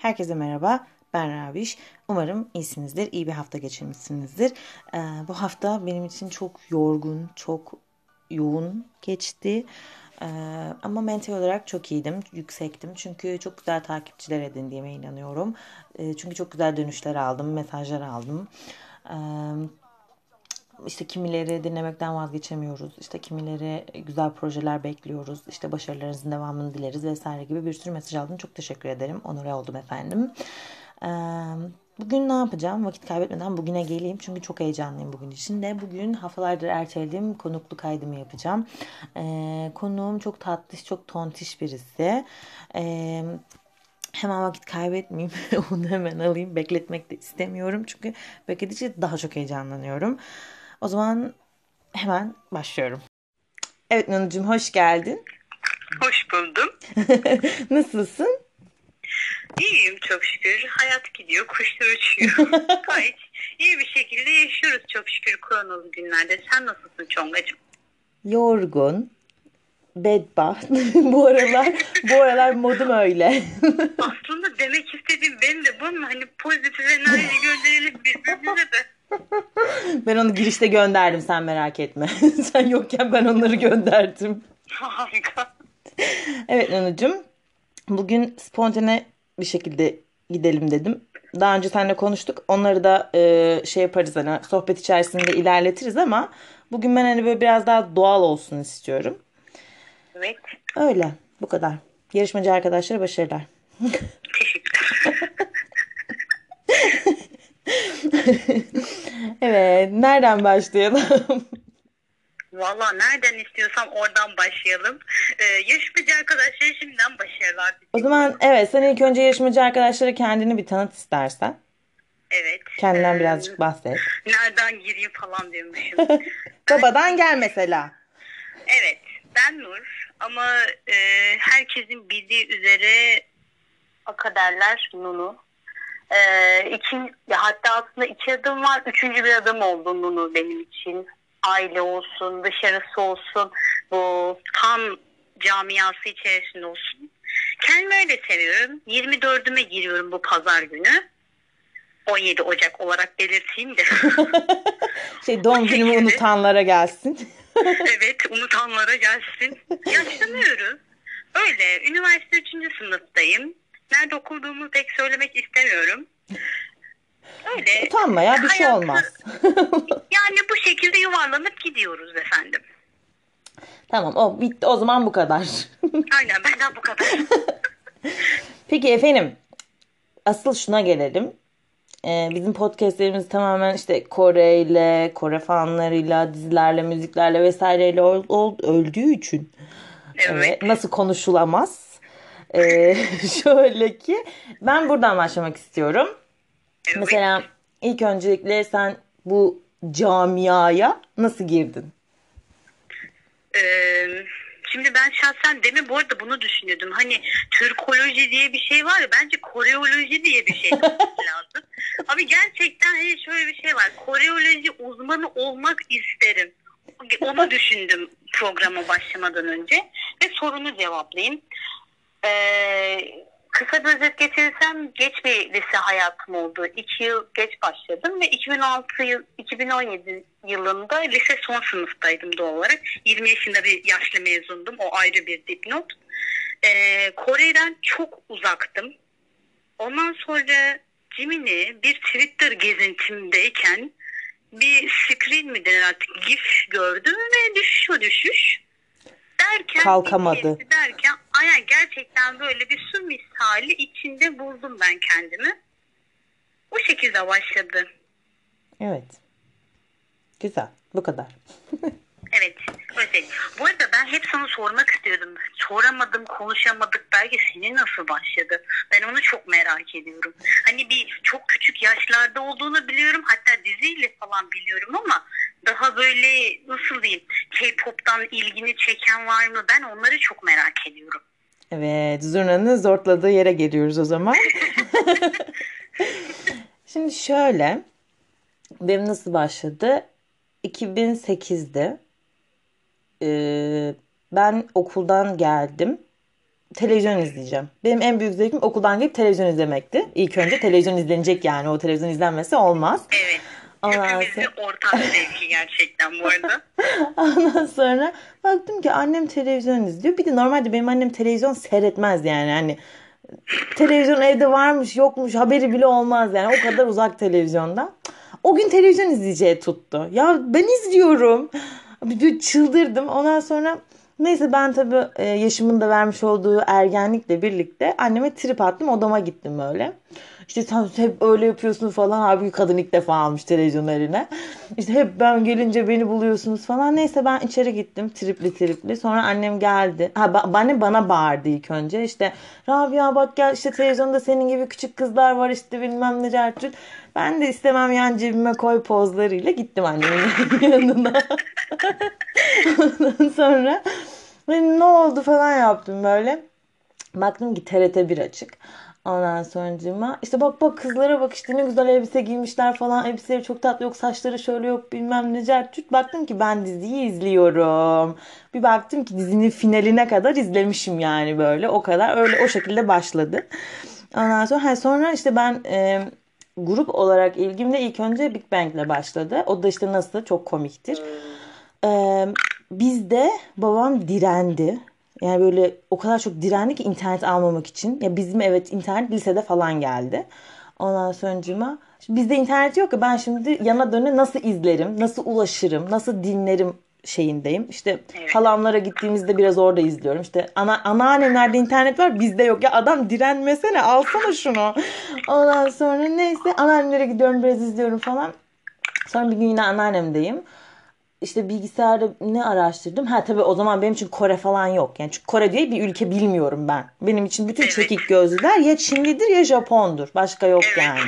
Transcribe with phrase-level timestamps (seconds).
[0.00, 0.86] Herkese merhaba.
[1.14, 1.78] Ben Raviş.
[2.08, 3.12] Umarım iyisinizdir.
[3.12, 4.52] iyi bir hafta geçirmişsinizdir.
[4.94, 4.98] Ee,
[5.28, 7.72] bu hafta benim için çok yorgun, çok
[8.30, 9.66] yoğun geçti.
[10.22, 10.26] Ee,
[10.82, 12.90] ama mental olarak çok iyiydim, yüksektim.
[12.94, 15.54] Çünkü çok güzel takipçiler edindiğime inanıyorum.
[15.98, 18.48] Ee, çünkü çok güzel dönüşler aldım, mesajlar aldım.
[19.10, 19.14] Ee,
[20.86, 22.92] işte kimileri dinlemekten vazgeçemiyoruz.
[23.00, 25.42] İşte kimileri güzel projeler bekliyoruz.
[25.48, 28.36] İşte başarılarınızın devamını dileriz vesaire gibi bir sürü mesaj aldım.
[28.36, 29.20] Çok teşekkür ederim.
[29.24, 30.30] Onore oldum efendim.
[31.98, 32.84] Bugün ne yapacağım?
[32.86, 34.18] Vakit kaybetmeden bugüne geleyim.
[34.18, 35.80] Çünkü çok heyecanlıyım bugün için de.
[35.80, 38.66] Bugün haftalardır ertelediğim konuklu kaydımı yapacağım.
[39.16, 42.24] Ee, konuğum çok tatlış, çok tontiş birisi.
[44.12, 45.32] Hemen vakit kaybetmeyeyim.
[45.72, 46.56] Onu hemen alayım.
[46.56, 47.84] Bekletmek de istemiyorum.
[47.86, 48.14] Çünkü
[48.48, 50.18] bekledikçe daha çok heyecanlanıyorum.
[50.80, 51.34] O zaman
[51.92, 53.02] hemen başlıyorum.
[53.90, 55.24] Evet Nanucuğum hoş geldin.
[56.00, 56.70] Hoş buldum.
[57.70, 58.40] Nasılsın?
[59.60, 60.64] İyiyim çok şükür.
[60.68, 62.50] Hayat gidiyor, kuşlar uçuyor.
[62.88, 63.14] Gayet
[63.58, 66.40] iyi bir şekilde yaşıyoruz çok şükür koronalı günlerde.
[66.52, 67.58] Sen nasılsın Çongacığım?
[68.24, 69.10] Yorgun,
[69.96, 70.70] bedbaht.
[70.94, 71.72] bu aralar
[72.10, 73.42] bu aralar modum öyle.
[73.98, 78.86] Aslında demek istediğim benim de bu ama hani pozitif enerji gönderelim birbirimize de.
[80.06, 82.06] Ben onu girişte gönderdim sen merak etme.
[82.52, 84.44] sen yokken ben onları gönderdim.
[84.70, 85.54] Harika.
[86.48, 87.24] Evet Nanucuğum.
[87.88, 89.06] Bugün spontane
[89.40, 91.04] bir şekilde gidelim dedim.
[91.40, 92.44] Daha önce seninle konuştuk.
[92.48, 96.32] Onları da e, şey yaparız hani sohbet içerisinde ilerletiriz ama
[96.72, 99.18] bugün ben hani böyle biraz daha doğal olsun istiyorum.
[100.14, 100.36] Evet.
[100.76, 101.10] Öyle.
[101.40, 101.74] Bu kadar.
[102.12, 103.42] Yarışmacı arkadaşlara başarılar.
[104.38, 105.30] Teşekkürler.
[109.42, 109.92] evet.
[109.92, 111.02] Nereden başlayalım?
[112.52, 114.98] Valla nereden istiyorsam oradan başlayalım.
[115.38, 117.74] Ee, yarışmacı arkadaşlara şimdiden başarılar.
[117.92, 121.58] o zaman evet sen ilk önce yarışmacı arkadaşlara kendini bir tanıt istersen.
[122.30, 122.60] Evet.
[122.78, 123.98] Kendinden Ee, birazcık bahset.
[124.26, 125.98] Nereden gireyim falan diyormuşum.
[126.70, 127.92] Babadan gel mesela.
[128.66, 128.98] Evet,
[129.36, 130.46] ben Nur ama
[130.86, 130.94] e,
[131.38, 133.20] herkesin bildiği üzere
[134.06, 135.36] akaderler Nunu.
[136.10, 136.96] E, iki,
[137.28, 141.06] ya hatta aslında iki adım var, üçüncü bir adım oldu Nunu benim için.
[141.42, 143.50] Aile olsun, dışarısı olsun,
[143.90, 144.80] bu tam
[145.38, 147.10] camiası içerisinde olsun.
[147.60, 148.80] Kendimi öyle seviyorum.
[148.86, 151.08] 24'üme giriyorum bu pazar günü.
[152.06, 153.82] 17 Ocak olarak belirteyim de.
[155.26, 157.28] Şey doğum günümü unutanlara gelsin.
[157.98, 159.58] evet unutanlara gelsin.
[159.86, 160.80] Yaşlanıyoruz.
[161.34, 161.88] Öyle.
[161.90, 162.48] Üniversite 3.
[162.78, 163.54] sınıftayım.
[163.92, 166.06] Nerede okuduğumu pek söylemek istemiyorum.
[167.56, 167.86] Öyle.
[167.86, 169.04] Utanma ya bir şey Hayatı- olmaz.
[170.12, 172.60] Yani bu şekilde yuvarlanıp gidiyoruz efendim.
[173.88, 175.42] tamam o bitti o zaman bu kadar.
[176.18, 177.08] Aynen benden bu kadar.
[178.68, 179.36] Peki efendim
[180.26, 181.32] asıl şuna gelelim.
[182.06, 188.00] Ee, bizim podcastlerimiz tamamen işte Kore ile, Kore fanlarıyla, dizilerle, müziklerle vesaireyle
[188.68, 189.52] öldüğü için
[190.28, 190.62] Evet.
[190.62, 191.89] nasıl konuşulamaz?
[192.54, 192.96] Ee,
[193.42, 194.24] şöyle ki
[194.60, 196.18] ben buradan başlamak istiyorum.
[196.96, 197.42] Mesela
[197.82, 201.92] ilk öncelikle sen bu camiaya nasıl girdin?
[203.56, 204.08] Ee,
[204.72, 206.90] şimdi ben şahsen demin bu arada bunu düşünüyordum.
[206.92, 211.62] Hani Türkoloji diye bir şey var ya bence Koreoloji diye bir şey lazım.
[212.08, 213.92] Abi gerçekten hani şöyle bir şey var.
[214.06, 216.52] Koreoloji uzmanı olmak isterim.
[217.20, 219.76] Onu düşündüm programa başlamadan önce.
[220.22, 221.40] Ve sorunu cevaplayayım.
[222.24, 222.98] Ee,
[223.50, 226.66] kısa bir özet getirirsem geç bir lise hayatım oldu.
[226.76, 232.80] İki yıl geç başladım ve 2006 yıl, 2017 yılında lise son sınıftaydım doğal olarak.
[233.04, 234.74] 20 yaşında bir yaşlı mezundum.
[234.78, 235.92] O ayrı bir dipnot.
[236.62, 238.94] Ee, Kore'den çok uzaktım.
[239.78, 240.78] Ondan sonra
[241.10, 243.92] Jimin'i bir Twitter gezintimdeyken
[244.52, 248.60] bir screen mi denir artık gif gördüm ve düşüş o düşüş.
[249.40, 250.58] Derken Kalkamadı.
[250.70, 255.60] Derken aynen gerçekten böyle bir su misali içinde buldum ben kendimi.
[256.70, 257.88] O şekilde başladı.
[258.80, 259.04] Evet.
[260.40, 260.68] Güzel.
[260.94, 261.26] Bu kadar.
[262.32, 262.56] Evet.
[262.96, 263.24] Öyle.
[263.58, 265.34] Bu arada ben hep sana sormak istiyordum.
[265.54, 267.06] Soramadım, konuşamadık.
[267.12, 268.64] Belki senin nasıl başladı?
[268.92, 270.34] Ben onu çok merak ediyorum.
[270.66, 273.22] Hani bir çok küçük yaşlarda olduğunu biliyorum.
[273.24, 275.26] Hatta diziyle falan biliyorum ama
[275.66, 279.64] daha böyle nasıl diyeyim K-pop'tan ilgini çeken var mı?
[279.68, 281.20] Ben onları çok merak ediyorum.
[281.72, 284.36] Evet, zurnanın zortladığı yere geliyoruz o zaman.
[286.86, 287.82] Şimdi şöyle,
[288.80, 290.06] benim nasıl başladı?
[290.64, 292.00] 2008'de
[293.22, 293.94] ee,
[294.32, 296.00] ben okuldan geldim.
[296.74, 297.68] televizyon izleyeceğim.
[297.84, 300.08] Benim en büyük zevkim okuldan gelip televizyon izlemekti.
[300.14, 301.68] İlk önce televizyon izlenecek yani.
[301.68, 303.02] O televizyon izlenmesi olmaz.
[303.10, 303.40] Evet.
[303.82, 306.62] Hepimizin ortak zevki gerçekten bu arada.
[307.16, 308.12] Ondan sonra
[308.44, 310.18] baktım ki annem televizyon izliyor.
[310.18, 312.50] Bir de normalde benim annem televizyon seyretmez yani.
[312.50, 312.78] Hani
[313.76, 316.56] televizyon evde varmış yokmuş haberi bile olmaz yani.
[316.58, 317.92] O kadar uzak televizyonda.
[318.42, 320.08] O gün televizyon izleyeceği tuttu.
[320.12, 321.50] Ya ben izliyorum.
[322.04, 323.08] Bir çıldırdım.
[323.08, 323.78] Ondan sonra
[324.18, 328.88] neyse ben tabii e, yaşımın da vermiş olduğu ergenlikle birlikte anneme trip attım.
[328.88, 329.92] Odama gittim öyle.
[330.48, 332.28] İşte sen hep öyle yapıyorsun falan.
[332.28, 334.28] Abi kadın ilk defa almış televizyon eline.
[334.76, 336.96] İşte hep ben gelince beni buluyorsunuz falan.
[336.96, 338.96] Neyse ben içeri gittim tripli tripli.
[338.96, 340.12] Sonra annem geldi.
[340.14, 342.04] Ha annem bana bağırdı ilk önce.
[342.04, 342.32] İşte
[342.68, 346.74] Rabia bak gel işte televizyonda senin gibi küçük kızlar var işte bilmem ne cerçut.
[347.14, 351.22] Ben de istemem yan cebime koy pozlarıyla gittim annemin yanına.
[352.78, 353.82] Ondan sonra
[354.48, 356.42] ne oldu falan yaptım böyle.
[357.14, 358.58] Baktım ki TRT 1 açık.
[359.04, 363.06] Ondan sonra işte bak bak kızlara bak işte ne güzel elbise giymişler falan.
[363.06, 365.92] Elbiseleri çok tatlı yok saçları şöyle yok bilmem ne cerçut.
[365.92, 368.16] Baktım ki ben diziyi izliyorum.
[368.54, 371.68] Bir baktım ki dizinin finaline kadar izlemişim yani böyle.
[371.68, 373.46] O kadar öyle o şekilde başladı.
[374.16, 375.60] Ondan sonra sonra işte ben
[376.56, 379.42] grup olarak ilgim de ilk önce Big Bang ile başladı.
[379.46, 381.02] O da işte nasıl çok komiktir.
[381.84, 382.26] Ee,
[382.70, 384.80] bizde babam direndi.
[385.22, 388.00] Yani böyle o kadar çok direndi ki internet almamak için.
[388.00, 390.26] Ya bizim evet internet lisede falan geldi.
[390.78, 396.24] Ondan sonucuma bizde internet yok ya ben şimdi yana döne nasıl izlerim, nasıl ulaşırım, nasıl
[396.24, 396.74] dinlerim
[397.04, 397.66] şeyindeyim.
[397.70, 398.34] İşte evet.
[398.34, 400.22] halamlara gittiğimizde biraz orada izliyorum.
[400.22, 402.62] İşte ana anneannemlerde internet var bizde yok.
[402.62, 404.74] Ya adam direnmesene alsana şunu.
[405.28, 408.32] Ondan sonra neyse anneannemlere gidiyorum biraz izliyorum falan.
[409.08, 410.42] Sonra bir gün yine anneannemdeyim
[411.20, 413.06] işte bilgisayarda ne araştırdım?
[413.06, 415.00] Ha tabii o zaman benim için Kore falan yok.
[415.00, 416.84] Yani çünkü Kore diye bir ülke bilmiyorum ben.
[417.02, 420.08] Benim için bütün çekik gözlüler ya Çinlidir ya Japondur.
[420.14, 421.00] Başka yok yani.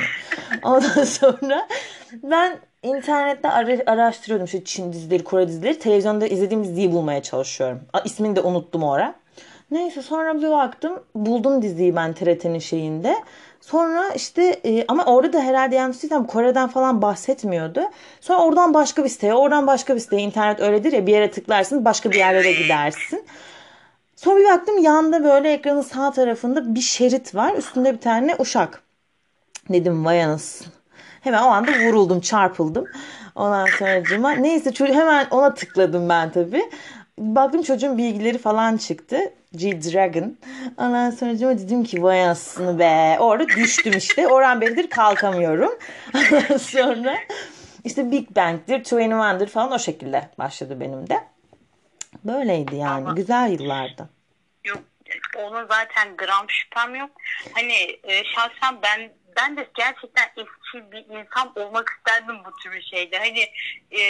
[0.63, 1.67] Ondan sonra
[2.23, 5.79] ben internette ara- araştırıyordum işte Çin dizileri, Kore dizileri.
[5.79, 7.79] Televizyonda izlediğim diziyi bulmaya çalışıyorum.
[8.05, 9.15] İsmini de unuttum o ara.
[9.71, 13.15] Neyse sonra bir baktım buldum diziyi ben TRT'nin şeyinde.
[13.61, 17.81] Sonra işte e, ama orada da herhalde yanlışlıysam Kore'den falan bahsetmiyordu.
[18.21, 20.21] Sonra oradan başka bir siteye, oradan başka bir siteye.
[20.21, 23.25] internet öyledir ya bir yere tıklarsın başka bir yerlere gidersin.
[24.15, 27.53] Sonra bir baktım yanda böyle ekranın sağ tarafında bir şerit var.
[27.53, 28.83] Üstünde bir tane uşak.
[29.69, 30.67] Dedim vay anasın.
[31.23, 32.85] Hemen o anda vuruldum, çarpıldım.
[33.35, 36.69] Ondan sonra neyse hemen ona tıkladım ben tabii.
[37.17, 39.17] Baktım çocuğun bilgileri falan çıktı.
[39.55, 40.37] G-Dragon.
[40.77, 43.17] Ondan sonra dedim ki vay anasını be.
[43.19, 44.27] Orada düştüm işte.
[44.27, 45.71] Oradan beridir kalkamıyorum.
[46.15, 47.15] Ondan sonra
[47.83, 51.19] işte Big Bang'dir, 21'dir falan o şekilde başladı benim de.
[52.23, 53.07] Böyleydi yani.
[53.07, 54.09] Ama, Güzel yıllardı.
[54.63, 54.79] Yok
[55.37, 57.09] onun zaten gram şüphem yok.
[57.53, 57.73] Hani
[58.03, 63.17] e, şahsen ben ben de gerçekten eski bir insan olmak isterdim bu tür şeyde.
[63.17, 63.49] Hani
[63.91, 64.01] e,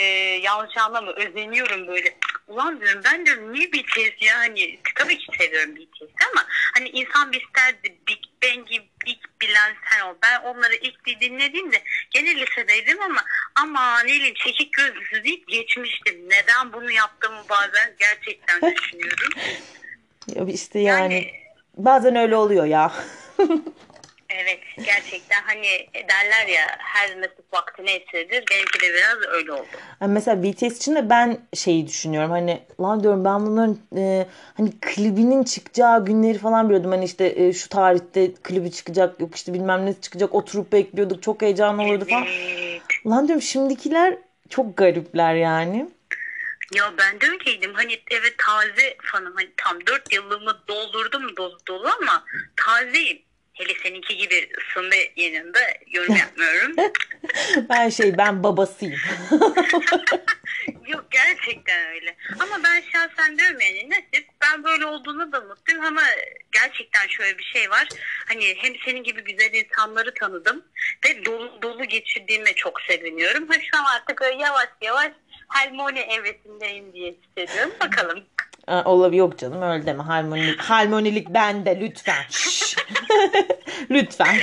[0.42, 2.18] yanlış anlama özeniyorum böyle.
[2.48, 7.32] Ulan diyorum ben de niye BTS ya hani tabii ki seviyorum BTS ama hani insan
[7.32, 10.16] bir isterdi Big Bang'i ilk bilen sen ol.
[10.24, 13.24] Ben onları ilk dinlediğimde gene lisedeydim ama
[13.56, 16.30] ama ne çekik gözlüsü deyip geçmiştim.
[16.30, 19.30] Neden bunu yaptığımı bazen gerçekten düşünüyorum.
[20.48, 21.34] İşte yani, yani
[21.78, 22.92] bazen öyle oluyor ya.
[24.34, 28.44] Evet gerçekten hani derler ya her nasip vaktine eseridir.
[28.52, 29.68] Benimki de biraz öyle oldu.
[30.02, 34.72] Yani mesela BTS için de ben şeyi düşünüyorum hani lan diyorum ben bunların e, hani
[34.82, 36.92] klibinin çıkacağı günleri falan biliyordum.
[36.92, 41.42] Hani işte e, şu tarihte klibi çıkacak yok işte bilmem ne çıkacak oturup bekliyorduk çok
[41.42, 42.26] heyecanlı olurdu falan.
[42.26, 42.82] Evet.
[43.08, 44.18] Lan diyorum şimdikiler
[44.50, 45.90] çok garipler yani.
[46.76, 47.74] Ya ben de öyleydim.
[47.74, 49.34] Hani evet taze fanım.
[49.36, 52.26] Hani tam dört yılımı doldurdum dolu dolu ama
[52.56, 53.22] tazeyim.
[53.54, 56.76] Hele seninki gibi ısındı yanında yorum yapmıyorum.
[57.70, 59.00] ben şey ben babasıyım.
[60.88, 62.16] Yok gerçekten öyle.
[62.40, 66.02] Ama ben şahsen diyorum yani nasip ben böyle olduğunu da mutluyum ama
[66.52, 67.88] gerçekten şöyle bir şey var.
[68.28, 70.64] Hani hem senin gibi güzel insanları tanıdım
[71.06, 73.48] ve dolu dolu geçirdiğime çok seviniyorum.
[73.48, 75.12] Ha şu an artık yavaş yavaş
[75.48, 77.74] harmoni evresindeyim diye hissediyorum.
[77.80, 78.24] Bakalım.
[78.68, 80.04] Olabilir yok canım öyle deme.
[80.04, 82.24] Harmonilik, harmonilik bende lütfen.
[83.90, 84.36] lütfen.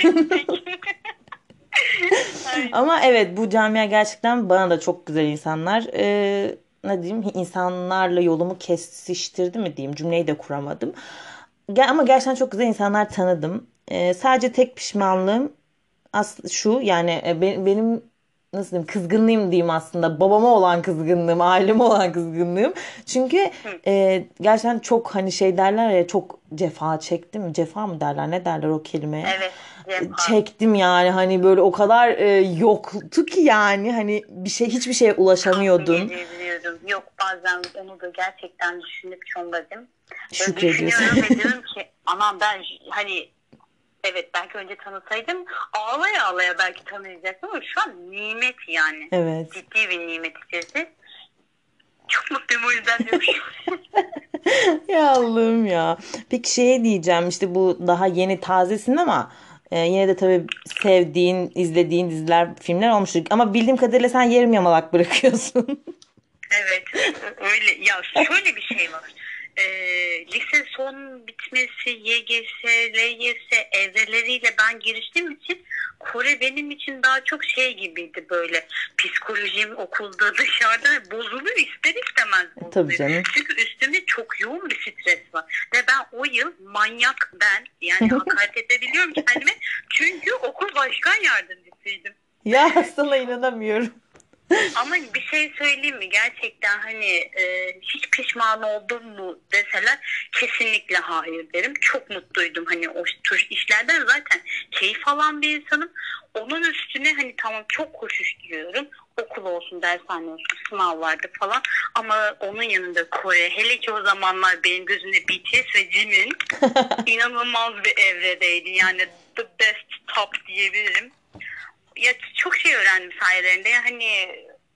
[2.73, 5.87] Ama evet bu camia gerçekten bana da çok güzel insanlar.
[5.95, 10.93] Ee, ne diyeyim insanlarla yolumu kesiştirdi mi diyeyim cümleyi de kuramadım.
[11.89, 13.67] Ama gerçekten çok güzel insanlar tanıdım.
[13.89, 15.53] Ee, sadece tek pişmanlığım
[16.13, 18.03] as şu yani e, benim
[18.55, 20.21] nasıl diyeyim kızgınlığım diyeyim aslında.
[20.21, 22.75] Babama olan kızgınlığım aileme olan kızgınlığım.
[23.07, 23.51] Çünkü
[23.87, 27.53] e, gerçekten çok hani şey derler ya çok cefa çektim.
[27.53, 28.31] Cefa mı derler?
[28.31, 29.25] Ne derler o kelime?
[29.39, 29.53] Evet.
[30.01, 30.17] cefa.
[30.17, 31.11] çektim yani.
[31.11, 33.93] Hani böyle o kadar e, yoktu ki yani.
[33.93, 36.13] Hani bir şey hiçbir şeye ulaşamıyordun.
[36.89, 39.87] Yok bazen onu da gerçekten düşünüp çomladım.
[40.33, 41.07] şükrediyorsun.
[41.29, 43.29] diyorum ki aman ben hani
[44.05, 49.09] evet belki önce tanısaydım ağlaya ağlaya belki tanıyacaktım ama şu an nimet yani.
[49.13, 50.91] evet Ciddi bir nimet içerisi.
[52.09, 53.45] Çok mutluyum o yüzden diyormuşum.
[54.89, 55.99] ya Allah'ım ya.
[56.31, 59.33] Peki şey diyeceğim işte bu daha yeni tazesin ama
[59.71, 60.45] e, yine de tabii
[60.83, 63.23] sevdiğin, izlediğin diziler, filmler olmuştur.
[63.31, 65.85] Ama bildiğim kadarıyla sen yarım yamalak bırakıyorsun.
[66.61, 66.85] evet
[67.41, 69.03] öyle ya şöyle bir şey var.
[69.61, 72.65] Ee, lise son bitmesi YGS,
[72.95, 75.65] LYS evreleriyle ben giriştiğim için
[76.01, 78.67] Kore benim için daha çok şey gibiydi böyle
[78.99, 82.73] psikolojim okulda dışarıda bozuluyor ister istemez bozuluyor.
[82.73, 83.23] Tabii canım.
[83.35, 85.69] Çünkü üstümde çok yoğun bir stres var.
[85.75, 89.53] Ve ben o yıl manyak ben yani hakaret edebiliyorum kendime.
[89.91, 92.13] Çünkü okul başkan yardımcısıydım.
[92.45, 93.95] ya sana inanamıyorum.
[94.77, 96.09] Ama bir şey söyleyeyim mi?
[96.09, 99.99] Gerçekten hani e, hiç pişman oldum mu deseler
[100.33, 101.75] kesinlikle hayır derim.
[101.81, 104.41] Çok mutluydum hani o tür işlerden zaten
[104.71, 105.91] keyif alan bir insanım.
[106.35, 108.89] Onun üstüne hani tamam çok koşuşturuyorum.
[109.23, 111.63] Okul olsun, dershane olsun, sınav vardı falan.
[111.95, 116.33] Ama onun yanında Kore, hele ki o zamanlar benim gözümde BTS ve Jimin
[117.07, 118.71] inanılmaz bir evredeydi.
[118.71, 121.13] Yani the best top diyebilirim
[122.01, 123.75] ya çok şey öğrendim sayelerinde.
[123.75, 124.29] Hani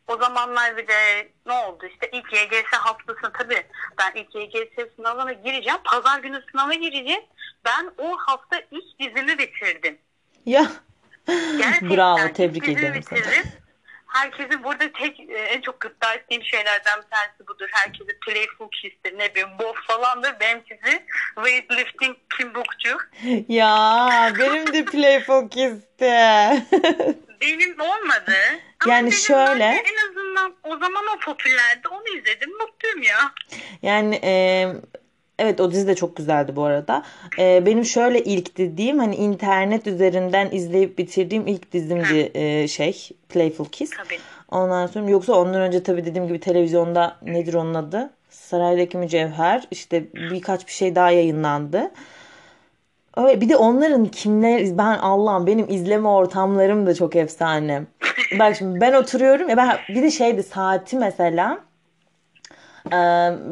[0.08, 3.66] o zamanlar bir de ne oldu işte ilk YGS haftasında tabii
[3.98, 5.78] ben ilk YGS sınavına gireceğim.
[5.84, 7.22] Pazar günü sınava gireceğim.
[7.64, 9.98] Ben o hafta ilk dizimi bitirdim.
[10.46, 10.70] Ya
[11.58, 13.42] Gerçekten Bravo, tebrik ederim bitirdim.
[14.14, 17.68] Herkesin burada tek e, en çok gıpta ettiğim şeylerden bir tanesi budur.
[17.72, 20.40] Herkesi playful kiss'tir ne bileyim bob falandır.
[20.40, 21.04] Benimkisi
[21.34, 22.98] weightlifting kimbokçu.
[23.48, 26.04] ya benim de Playful Kiss'ti.
[27.40, 28.36] Benim olmadı.
[28.84, 29.64] Ama Yani şöyle-.
[29.64, 31.88] En azından o zaman o popülerdi.
[31.88, 32.50] Onu izledim.
[32.58, 33.32] Mutluyum ya.
[33.82, 34.66] Yani e,
[35.38, 37.02] evet o dizi de çok güzeldi bu arada.
[37.38, 43.64] E, benim şöyle ilk dediğim hani internet üzerinden izleyip bitirdiğim ilk dizimdi e, şey Playful
[43.64, 43.90] Kiss.
[43.90, 44.18] Tabii.
[44.50, 48.10] Ondan sonra yoksa ondan önce tabii dediğim gibi televizyonda nedir onun adı?
[48.30, 51.90] Saraydaki Mücevher işte birkaç bir şey daha yayınlandı.
[53.16, 57.82] Öyle bir de onların kimler ben Allah'ım benim izleme ortamlarım da çok efsane.
[58.38, 61.58] Bak şimdi ben oturuyorum ya ben bir de şeydi saati mesela
[62.86, 62.96] e,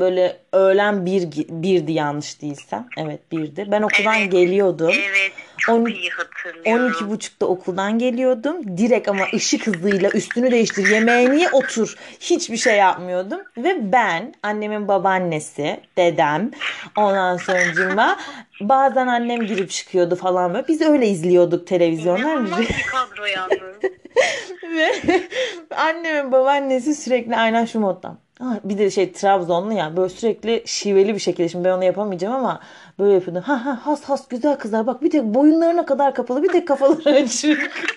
[0.01, 2.87] böyle öğlen bir birdi yanlış değilsem.
[2.97, 3.69] Evet birdi.
[3.71, 4.33] Ben okuldan Evet.
[4.33, 4.95] geliyordum.
[4.95, 5.33] Evet.
[5.59, 6.87] Çok On- iyi hatırlıyorum.
[6.87, 8.79] 12 buçukta okuldan geliyordum.
[8.79, 11.95] Direkt ama ışık hızıyla üstünü değiştir, yemeğini ye, otur.
[12.21, 13.41] Hiçbir şey yapmıyordum.
[13.57, 16.51] Ve ben, annemin babaannesi, dedem,
[16.97, 18.17] ondan sonra
[18.61, 20.69] bazen annem girip çıkıyordu falan böyle.
[20.69, 22.45] Biz öyle izliyorduk televizyonlar.
[22.61, 23.77] Bir kadro yalnız.
[24.63, 24.93] Ve
[25.77, 28.17] annemin babaannesi sürekli aynen şu modda.
[28.43, 32.35] Ha, bir de şey Trabzonlu ya böyle sürekli şiveli bir şekilde şimdi ben onu yapamayacağım
[32.35, 32.61] ama
[32.99, 33.43] böyle yapıyordu.
[33.47, 37.09] Ha ha has has güzel kızlar bak bir tek boyunlarına kadar kapalı bir tek kafaları
[37.09, 37.71] açık.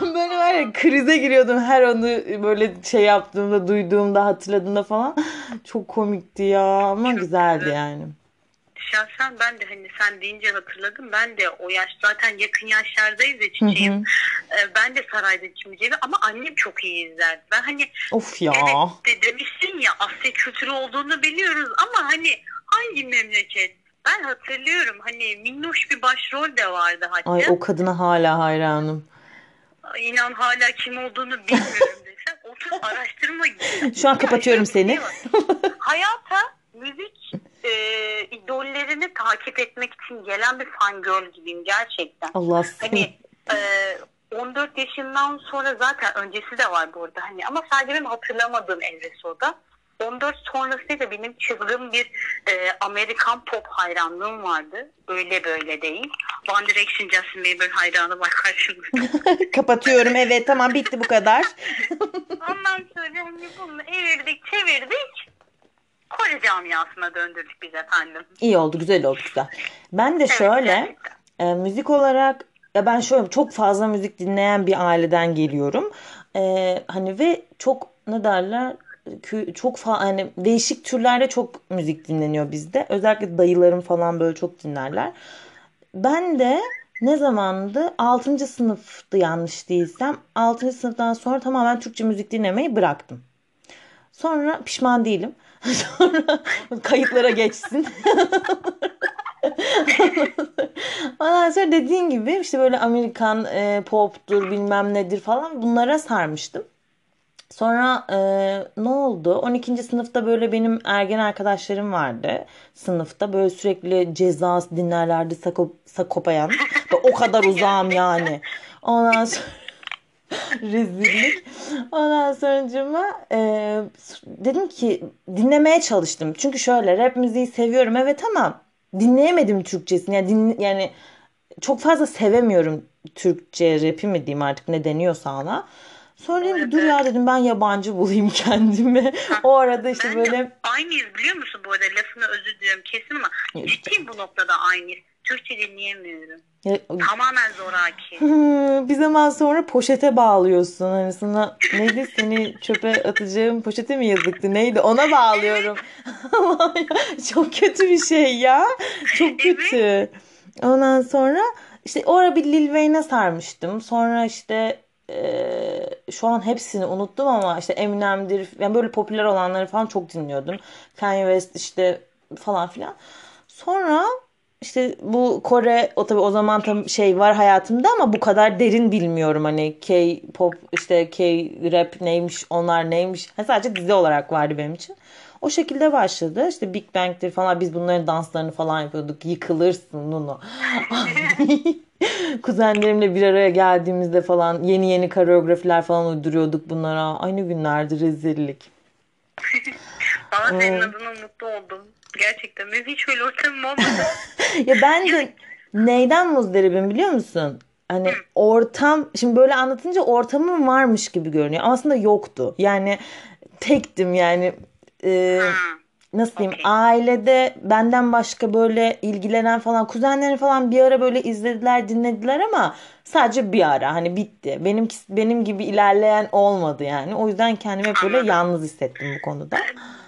[0.00, 2.02] böyle var ya krize giriyordum her onu
[2.42, 5.16] böyle şey yaptığımda duyduğumda hatırladığımda falan.
[5.64, 7.76] Çok komikti ya ama güzeldi güzel.
[7.76, 8.02] yani.
[8.78, 11.12] Şahsen ben de hani sen deyince hatırladım.
[11.12, 13.94] Ben de o yaş zaten yakın yaşlardayız ya Hı çiçeğim.
[13.94, 14.02] hı.
[14.58, 17.42] Ee, ben de Saray'daki müziği ama annem çok iyi izlerdi.
[17.52, 18.52] Ben hani Of ya.
[19.06, 23.76] Evet de demişsin ya Asya kültürü olduğunu biliyoruz ama hani hangi memleket?
[24.06, 27.30] Ben hatırlıyorum hani minnoş bir başrol de vardı hatta.
[27.30, 29.08] Ay o kadına hala hayranım.
[29.98, 33.94] İnan hala kim olduğunu bilmiyorum desem otur araştırma gibi.
[34.00, 34.98] Şu an kapatıyorum seni.
[35.78, 37.32] Hayata müzik
[37.64, 37.70] e,
[38.24, 42.30] idollerini takip etmek için gelen bir fangirl gibiyim gerçekten.
[42.34, 43.18] Allah Hani
[43.52, 43.56] e,
[44.36, 49.26] 14 yaşından sonra zaten öncesi de var bu arada hani ama sadece benim hatırlamadığım evresi
[49.26, 49.58] o da.
[50.04, 52.10] 14 sonrasıyla benim çılgın bir
[52.50, 54.90] e, Amerikan pop hayranlığım vardı.
[55.08, 56.12] Öyle böyle değil.
[56.48, 58.86] One Direction Justin Bieber hayranı var karşımda.
[59.54, 61.44] kapatıyorum evet tamam bitti bu kadar.
[62.30, 65.28] Ondan sonra hani bunu evirdik çevirdik.
[66.10, 68.22] Kore camiasına döndürdük biz efendim.
[68.40, 69.46] İyi oldu güzel oldu güzel.
[69.92, 71.46] Ben de Evet, şöyle gerçekten.
[71.46, 75.90] e, müzik olarak ya ben şöyle çok fazla müzik dinleyen bir aileden geliyorum.
[76.36, 78.76] E, hani ve çok ne derler
[79.54, 82.86] çok fa- hani değişik türlerde çok müzik dinleniyor bizde.
[82.88, 85.12] Özellikle dayılarım falan böyle çok dinlerler.
[85.94, 86.60] Ben de
[87.00, 87.94] ne zamandı?
[87.98, 88.46] 6.
[88.46, 90.16] sınıftı yanlış değilsem.
[90.34, 90.72] 6.
[90.72, 93.24] sınıftan sonra tamamen Türkçe müzik dinlemeyi bıraktım.
[94.18, 95.34] Sonra pişman değilim.
[95.62, 96.38] sonra
[96.82, 97.86] kayıtlara geçsin.
[101.20, 106.64] Ondan sonra dediğin gibi işte böyle Amerikan e, poptur bilmem nedir falan bunlara sarmıştım.
[107.50, 108.18] Sonra e,
[108.76, 109.38] ne oldu?
[109.38, 109.82] 12.
[109.82, 112.44] sınıfta böyle benim ergen arkadaşlarım vardı
[112.74, 113.32] sınıfta.
[113.32, 116.50] Böyle sürekli ceza dinlerlerdi Sako, Sakopayan.
[117.02, 118.40] o kadar uzağım yani.
[118.82, 119.46] Ondan sonra
[120.62, 121.44] rezillik.
[121.92, 123.38] Ondan sonra e,
[124.26, 125.04] dedim ki
[125.36, 126.32] dinlemeye çalıştım.
[126.38, 128.60] Çünkü şöyle rap müziği seviyorum evet ama
[129.00, 130.14] dinleyemedim Türkçesini.
[130.14, 130.90] Yani, din, yani
[131.60, 135.68] çok fazla sevemiyorum Türkçe rapi mi diyeyim artık ne deniyorsa ona.
[136.16, 139.12] Sonra dedim dur ya dedim ben yabancı bulayım kendimi.
[139.42, 140.58] o arada işte ben böyle.
[140.62, 143.30] Aynıyız biliyor musun bu arada lafını özür diliyorum kesin ama
[143.66, 145.07] ciddiyim bu noktada aynıyız.
[145.28, 146.40] Türkçe dinleyemiyorum.
[146.64, 148.20] Ya, Tamamen zoraki.
[148.88, 150.84] bir zaman sonra poşete bağlıyorsun.
[150.84, 155.76] Hani sana neydi seni çöpe atacağım poşete mi yazıktı neydi ona bağlıyorum.
[157.32, 158.64] Çok kötü bir şey ya.
[159.16, 159.76] Çok kötü.
[159.76, 160.10] Evet.
[160.62, 161.40] Ondan sonra
[161.84, 163.80] işte orada bir Lil Wayne'e sarmıştım.
[163.80, 164.80] Sonra işte
[165.10, 170.56] e, şu an hepsini unuttum ama işte Eminem'dir yani böyle popüler olanları falan çok dinliyordum.
[170.96, 172.00] Kanye West işte
[172.38, 172.94] falan filan.
[173.48, 174.04] Sonra
[174.62, 178.92] işte bu Kore o tabii o zaman tam şey var hayatımda ama bu kadar derin
[178.92, 183.28] bilmiyorum hani K-pop işte K-rap neymiş onlar neymiş.
[183.38, 184.96] Yani sadece dizi olarak vardı benim için.
[185.40, 186.48] O şekilde başladı.
[186.48, 189.24] İşte Big Bang'tir falan biz bunların danslarını falan yapıyorduk.
[189.24, 190.40] Yıkılırsın Nuno.
[192.42, 197.18] Kuzenlerimle bir araya geldiğimizde falan yeni yeni koreografiler falan uyduruyorduk bunlara.
[197.18, 198.70] Aynı günlerdi rezillik.
[200.30, 201.88] Ama senin adına mutlu oldum.
[202.18, 204.02] Gerçekten benim hiç öyle ortamım olmadı.
[204.66, 205.34] ya ben de
[205.74, 207.60] neyden muzdaribim biliyor musun?
[207.88, 211.62] Hani ortam şimdi böyle anlatınca ortamım varmış gibi görünüyor.
[211.66, 212.54] Aslında yoktu.
[212.58, 212.98] Yani
[213.60, 214.54] tektim yani.
[215.04, 215.40] E,
[216.12, 216.72] nasıl diyeyim okay.
[216.72, 223.52] ailede benden başka böyle ilgilenen falan kuzenleri falan bir ara böyle izlediler dinlediler ama sadece
[223.52, 224.58] bir ara hani bitti.
[224.60, 227.14] Benim benim gibi ilerleyen olmadı yani.
[227.14, 229.58] O yüzden kendimi hep böyle yalnız hissettim bu konuda.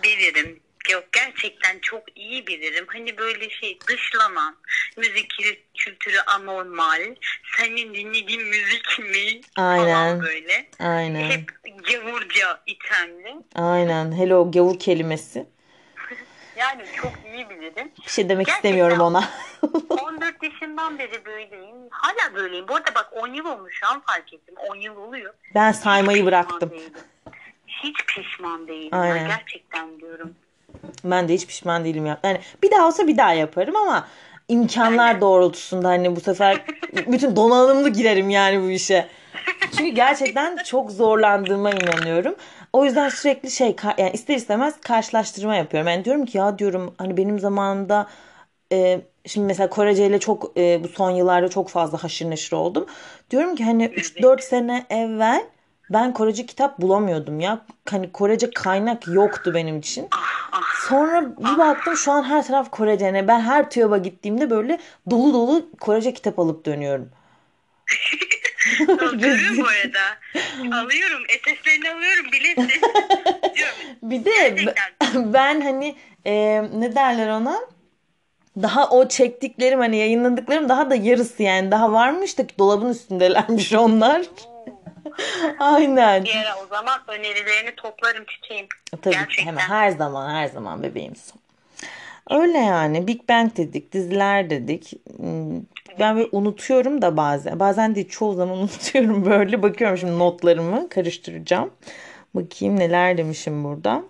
[0.02, 0.59] Bilirim.
[0.90, 2.86] Yok gerçekten çok iyi bilirim.
[2.88, 4.56] Hani böyle şey dışlanan,
[4.96, 5.32] müzik
[5.78, 7.14] kültürü anormal,
[7.56, 9.84] senin dinlediğin müzik mi Aynen.
[9.84, 10.66] falan böyle.
[10.80, 11.30] Aynen.
[11.30, 13.36] Hep gavurca itemli.
[13.54, 14.12] Aynen.
[14.12, 15.46] Hele o gavur kelimesi.
[16.56, 17.92] Yani çok iyi bilirim.
[18.06, 19.24] Bir şey demek Gerçekten istemiyorum ona.
[19.90, 21.76] 14 yaşından beri böyleyim.
[21.90, 22.68] Hala böyleyim.
[22.68, 24.54] Bu arada bak 10 yıl olmuş şu an fark ettim.
[24.68, 25.34] 10 yıl oluyor.
[25.54, 26.72] Ben saymayı bıraktım.
[27.66, 28.88] Hiç pişman değilim.
[28.92, 29.16] Aynen.
[29.16, 30.34] Ben gerçekten diyorum.
[31.04, 32.18] Ben de hiç pişman değilim ya.
[32.24, 34.06] Yani bir daha olsa bir daha yaparım ama
[34.48, 36.64] imkanlar doğrultusunda hani bu sefer
[37.06, 39.06] bütün donanımlı girerim yani bu işe.
[39.76, 42.34] Çünkü gerçekten çok zorlandığıma inanıyorum.
[42.72, 45.88] O yüzden sürekli şey yani ister istemez karşılaştırma yapıyorum.
[45.88, 48.06] Yani diyorum ki ya diyorum hani benim zamanımda
[48.72, 52.86] e, şimdi mesela Korece ile çok e, bu son yıllarda çok fazla haşır neşir oldum.
[53.30, 55.46] Diyorum ki hani 3-4 sene evvel
[55.90, 57.60] ben Korece kitap bulamıyordum ya.
[57.90, 60.08] Hani Korece kaynak yoktu benim için.
[60.88, 63.04] Sonra bir baktım şu an her taraf Korece.
[63.04, 64.78] Yani ben her TÜYAB'a gittiğimde böyle
[65.10, 67.10] dolu dolu Korece kitap alıp dönüyorum.
[69.12, 70.18] Görüyorum bu arada.
[70.76, 71.22] Alıyorum.
[71.28, 72.26] SS'lerini alıyorum.
[72.32, 72.80] Bilesin.
[74.02, 74.74] bir de
[75.32, 77.60] ben hani e, ne derler ona?
[78.62, 81.70] Daha o çektiklerim hani yayınladıklarım daha da yarısı yani.
[81.70, 84.22] Daha varmış da dolabın üstündelermiş onlar.
[85.58, 86.24] Aynen.
[86.24, 88.66] Bir ara o zaman önerilerini toplarım çiçeğim.
[89.02, 89.44] Tabii Gerçekten.
[89.46, 91.40] hemen her zaman her zaman bebeğim son.
[92.30, 94.92] Öyle yani Big Bang dedik, diziler dedik.
[95.16, 95.60] Hmm,
[95.98, 97.60] ben böyle unutuyorum da bazen.
[97.60, 99.62] Bazen değil çoğu zaman unutuyorum böyle.
[99.62, 101.70] Bakıyorum şimdi notlarımı karıştıracağım.
[102.34, 104.02] Bakayım neler demişim burada.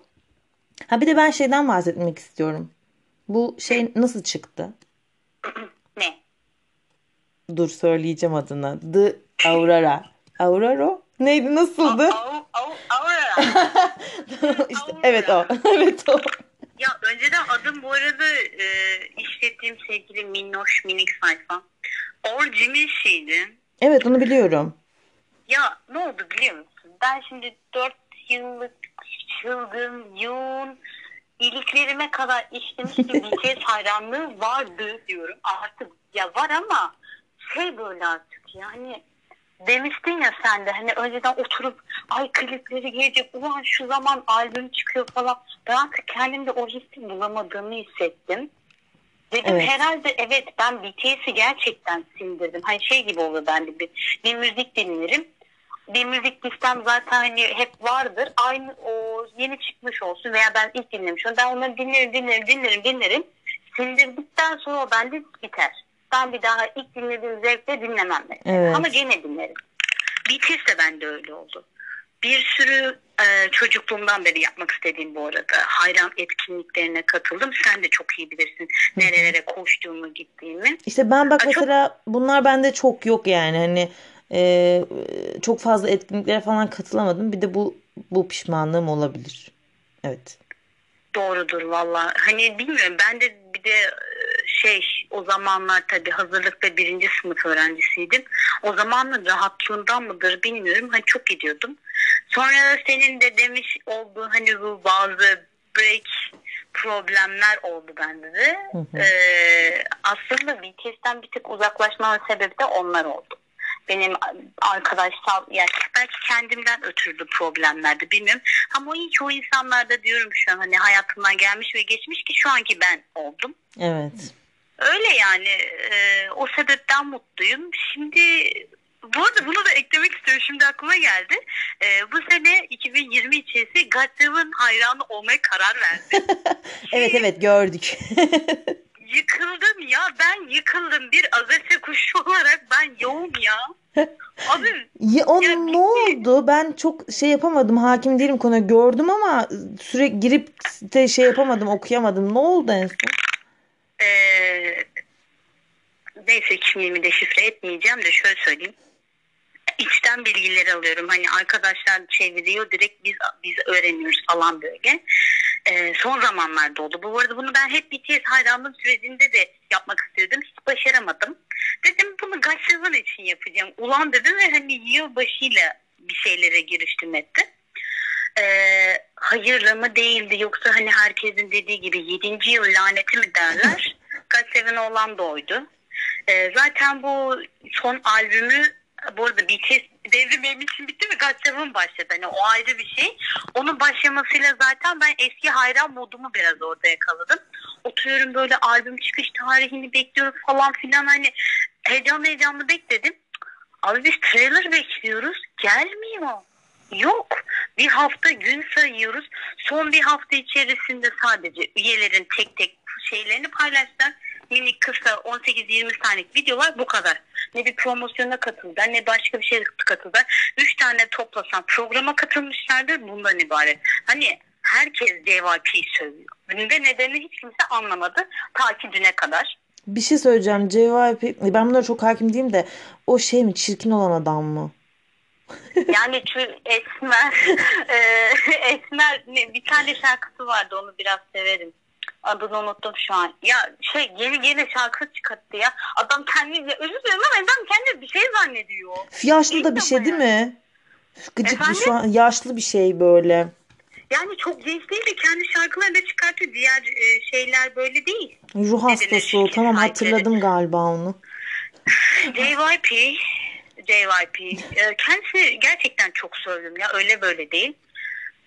[0.87, 2.71] Ha bir de ben şeyden bahsetmek istiyorum.
[3.27, 4.73] Bu şey nasıl çıktı?
[5.97, 6.15] Ne?
[7.55, 8.79] Dur söyleyeceğim adını.
[8.93, 9.15] The
[9.49, 10.10] Aurora.
[10.41, 11.01] Aurora?
[11.19, 12.09] Neydi nasıldı?
[12.89, 13.35] Aurora.
[14.69, 15.45] işte, evet o.
[15.75, 16.19] evet o.
[16.79, 21.61] Ya önceden adım bu arada e, işlettiğim sevgili minnoş minik sayfa.
[22.23, 23.55] Orjimişiydi.
[23.81, 24.73] Evet onu biliyorum.
[25.47, 26.91] Ya ne oldu biliyor musun?
[27.01, 27.93] Ben şimdi 4
[28.29, 28.73] yıllık
[29.41, 30.79] çılgın, yoğun
[31.39, 35.37] iliklerime kadar içtiğimiz bir BTS hayranlığı vardı diyorum.
[35.43, 36.95] Artık ya var ama
[37.53, 39.03] şey böyle artık yani
[39.67, 45.07] demiştin ya sen de hani önceden oturup ay klipleri gelecek ulan şu zaman albüm çıkıyor
[45.07, 48.49] falan ben artık kendimde o hissi bulamadığımı hissettim.
[49.31, 49.69] Dedim evet.
[49.69, 52.61] herhalde evet ben BTS'i gerçekten sindirdim.
[52.63, 55.27] Hani şey gibi olur bende bir, bir müzik dinlerim.
[55.87, 58.29] Bir müzik listem zaten hani hep vardır.
[58.45, 61.37] Aynı o yeni çıkmış olsun veya ben ilk dinlemiş olsun.
[61.37, 63.23] Ben onları dinlerim dinlerim dinlerim dinlerim.
[63.77, 65.71] Sindirdikten sonra o bende biter.
[66.13, 68.57] Ben bir daha ilk dinlediğim zevkle dinlemem mesela.
[68.57, 68.75] Evet.
[68.75, 69.55] Ama gene dinlerim.
[70.29, 71.65] BTS de bende öyle oldu.
[72.23, 75.57] Bir sürü e, çocukluğumdan beri yapmak istediğim bu arada.
[75.65, 77.51] Hayran etkinliklerine katıldım.
[77.63, 80.77] Sen de çok iyi bilirsin nerelere koştuğumu gittiğimi.
[80.85, 82.13] İşte ben bak Aa, mesela çok...
[82.13, 83.91] bunlar bende çok yok yani hani
[84.31, 84.81] e,
[85.41, 87.31] çok fazla etkinliklere falan katılamadım.
[87.31, 87.75] Bir de bu
[88.11, 89.51] bu pişmanlığım olabilir.
[90.03, 90.37] Evet.
[91.15, 92.13] Doğrudur valla.
[92.17, 93.75] Hani bilmiyorum ben de bir de
[94.61, 98.23] şey o zamanlar tabii hazırlıkta birinci sınıf öğrencisiydim.
[98.63, 100.89] O zamanın rahatlığından mıdır bilmiyorum.
[100.91, 101.77] Hani çok gidiyordum.
[102.27, 105.45] Sonra senin de demiş olduğu hani bu bazı
[105.77, 106.07] break
[106.73, 108.57] problemler oldu bende de.
[108.71, 108.97] Hı hı.
[108.97, 113.35] Ee, aslında BTS'ten bir tık uzaklaşmamın sebebi de onlar oldu.
[113.87, 114.13] Benim
[114.61, 118.41] arkadaşsal yani belki kendimden ötürü problemlerdi bilmiyorum.
[118.75, 122.79] Ama o çoğu insanlarda diyorum şu an hani hayatımdan gelmiş ve geçmiş ki şu anki
[122.81, 123.55] ben oldum.
[123.79, 124.33] Evet.
[124.81, 125.49] Öyle yani
[125.91, 127.69] e, o sebepten mutluyum.
[127.93, 128.21] Şimdi
[129.15, 130.43] bu arada bunu da eklemek istiyorum.
[130.47, 131.35] Şimdi aklıma geldi.
[131.83, 136.27] E, bu sene 2020 içerisinde Godzilla'nın hayranı olmaya karar verdim.
[136.93, 137.97] evet evet gördük.
[139.15, 143.57] yıkıldım ya ben yıkıldım bir azese kuşu olarak ben yoğum ya.
[144.49, 144.67] Abi
[144.99, 146.47] ya, o ya, ne oldu?
[146.47, 147.77] Ben çok şey yapamadım.
[147.77, 148.59] Hakim değilim konuya.
[148.59, 149.47] Gördüm ama
[149.81, 150.49] sürekli girip
[150.81, 152.33] de şey yapamadım, okuyamadım.
[152.33, 153.30] Ne oldu en son?
[154.01, 154.83] Ee,
[156.27, 158.73] neyse kimliğimi de şifre etmeyeceğim de şöyle söyleyeyim.
[159.77, 161.07] İçten bilgileri alıyorum.
[161.07, 165.03] Hani arkadaşlar çeviriyor direkt biz biz öğreniyoruz falan böyle.
[165.65, 166.99] Ee, son zamanlarda oldu.
[167.03, 170.41] Bu arada bunu ben hep BTS hayranlığım sürecinde de yapmak istiyordum.
[170.41, 171.37] Hiç başaramadım.
[171.85, 173.73] Dedim bunu Gaşyazan için yapacağım.
[173.77, 177.41] Ulan dedim ve hani yılbaşıyla bir şeylere giriştim etti.
[178.39, 182.49] Ee, hayırlı mı değildi yoksa hani herkesin dediği gibi 7.
[182.49, 183.97] yıl laneti mi derler?
[184.29, 185.67] Gaşyazan olan da oydu.
[186.27, 187.41] Ee, zaten bu
[187.71, 188.63] son albümü
[189.17, 191.15] bu arada BTS devri benim için bitti mi?
[191.15, 192.07] Gaçyav'ın başladı.
[192.09, 193.17] Hani o ayrı bir şey.
[193.53, 197.39] Onun başlamasıyla zaten ben eski hayran modumu biraz orada yakaladım.
[197.83, 201.31] Oturuyorum böyle albüm çıkış tarihini bekliyorum falan filan hani
[201.83, 203.15] heyecanlı heyecanlı bekledim.
[203.83, 205.37] Abi biz trailer bekliyoruz.
[205.57, 206.37] Gelmiyor.
[206.91, 207.27] Yok.
[207.77, 209.29] Bir hafta gün sayıyoruz.
[209.57, 212.77] Son bir hafta içerisinde sadece üyelerin tek tek
[213.09, 214.13] şeylerini paylaştılar
[214.51, 217.21] minik kısa 18-20 saniyelik videolar bu kadar.
[217.55, 220.53] Ne bir promosyona katıldılar ne başka bir şey katıldılar.
[220.57, 223.79] 3 tane toplasan programa katılmışlardır bundan ibaret.
[224.05, 226.29] Hani herkes JYP söylüyor.
[226.51, 228.29] Bunun da nedeni hiç kimse anlamadı.
[228.53, 229.57] Ta ki düne kadar.
[229.87, 230.71] Bir şey söyleyeceğim.
[230.71, 232.67] JYP ben bunlara çok hakim değilim de
[233.07, 234.71] o şey mi çirkin olan adam mı?
[235.93, 237.33] yani şu Esmer
[237.89, 237.97] e,
[238.69, 241.73] Esmer bir tane şarkısı vardı onu biraz severim.
[242.23, 243.33] Adını unuttum şu an.
[243.43, 245.73] Ya şey yeni yeni şarkı çıkarttı ya.
[245.95, 248.95] Adam kendince özür dilerim ama adam kendi bir şey zannediyor.
[249.23, 250.61] Yaşlı da bir şey değil mi?
[251.35, 251.81] Gıcık Efendim?
[251.83, 253.47] şu an yaşlı bir şey böyle.
[254.11, 256.53] Yani çok genç değil de kendi şarkılarını çıkartıyor.
[256.53, 258.37] Diğer e, şeyler böyle değil.
[258.55, 259.49] Ruh hastası o.
[259.49, 261.15] Tamam hatırladım galiba onu.
[262.35, 263.17] JYP
[263.87, 264.41] JYP.
[264.75, 266.87] E, kendisi gerçekten çok söyledim ya.
[266.93, 267.73] Öyle böyle değil.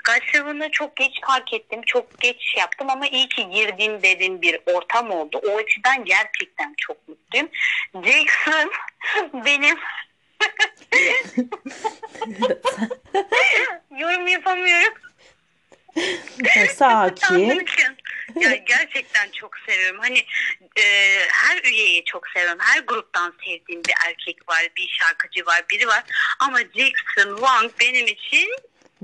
[0.05, 1.83] God çok geç fark ettim.
[1.87, 5.41] Çok geç yaptım ama iyi ki girdim dediğim bir ortam oldu.
[5.49, 7.49] O açıdan gerçekten çok mutluyum.
[7.95, 8.73] Jackson
[9.45, 9.77] benim
[13.99, 14.95] yorum yapamıyorum.
[16.77, 17.67] Sakin.
[18.41, 20.01] ya gerçekten çok seviyorum.
[20.01, 20.19] Hani
[20.77, 20.85] e,
[21.33, 22.59] her üyeyi çok seviyorum.
[22.61, 26.05] Her gruptan sevdiğim bir erkek var, bir şarkıcı var, biri var.
[26.39, 28.49] Ama Jackson Wang benim için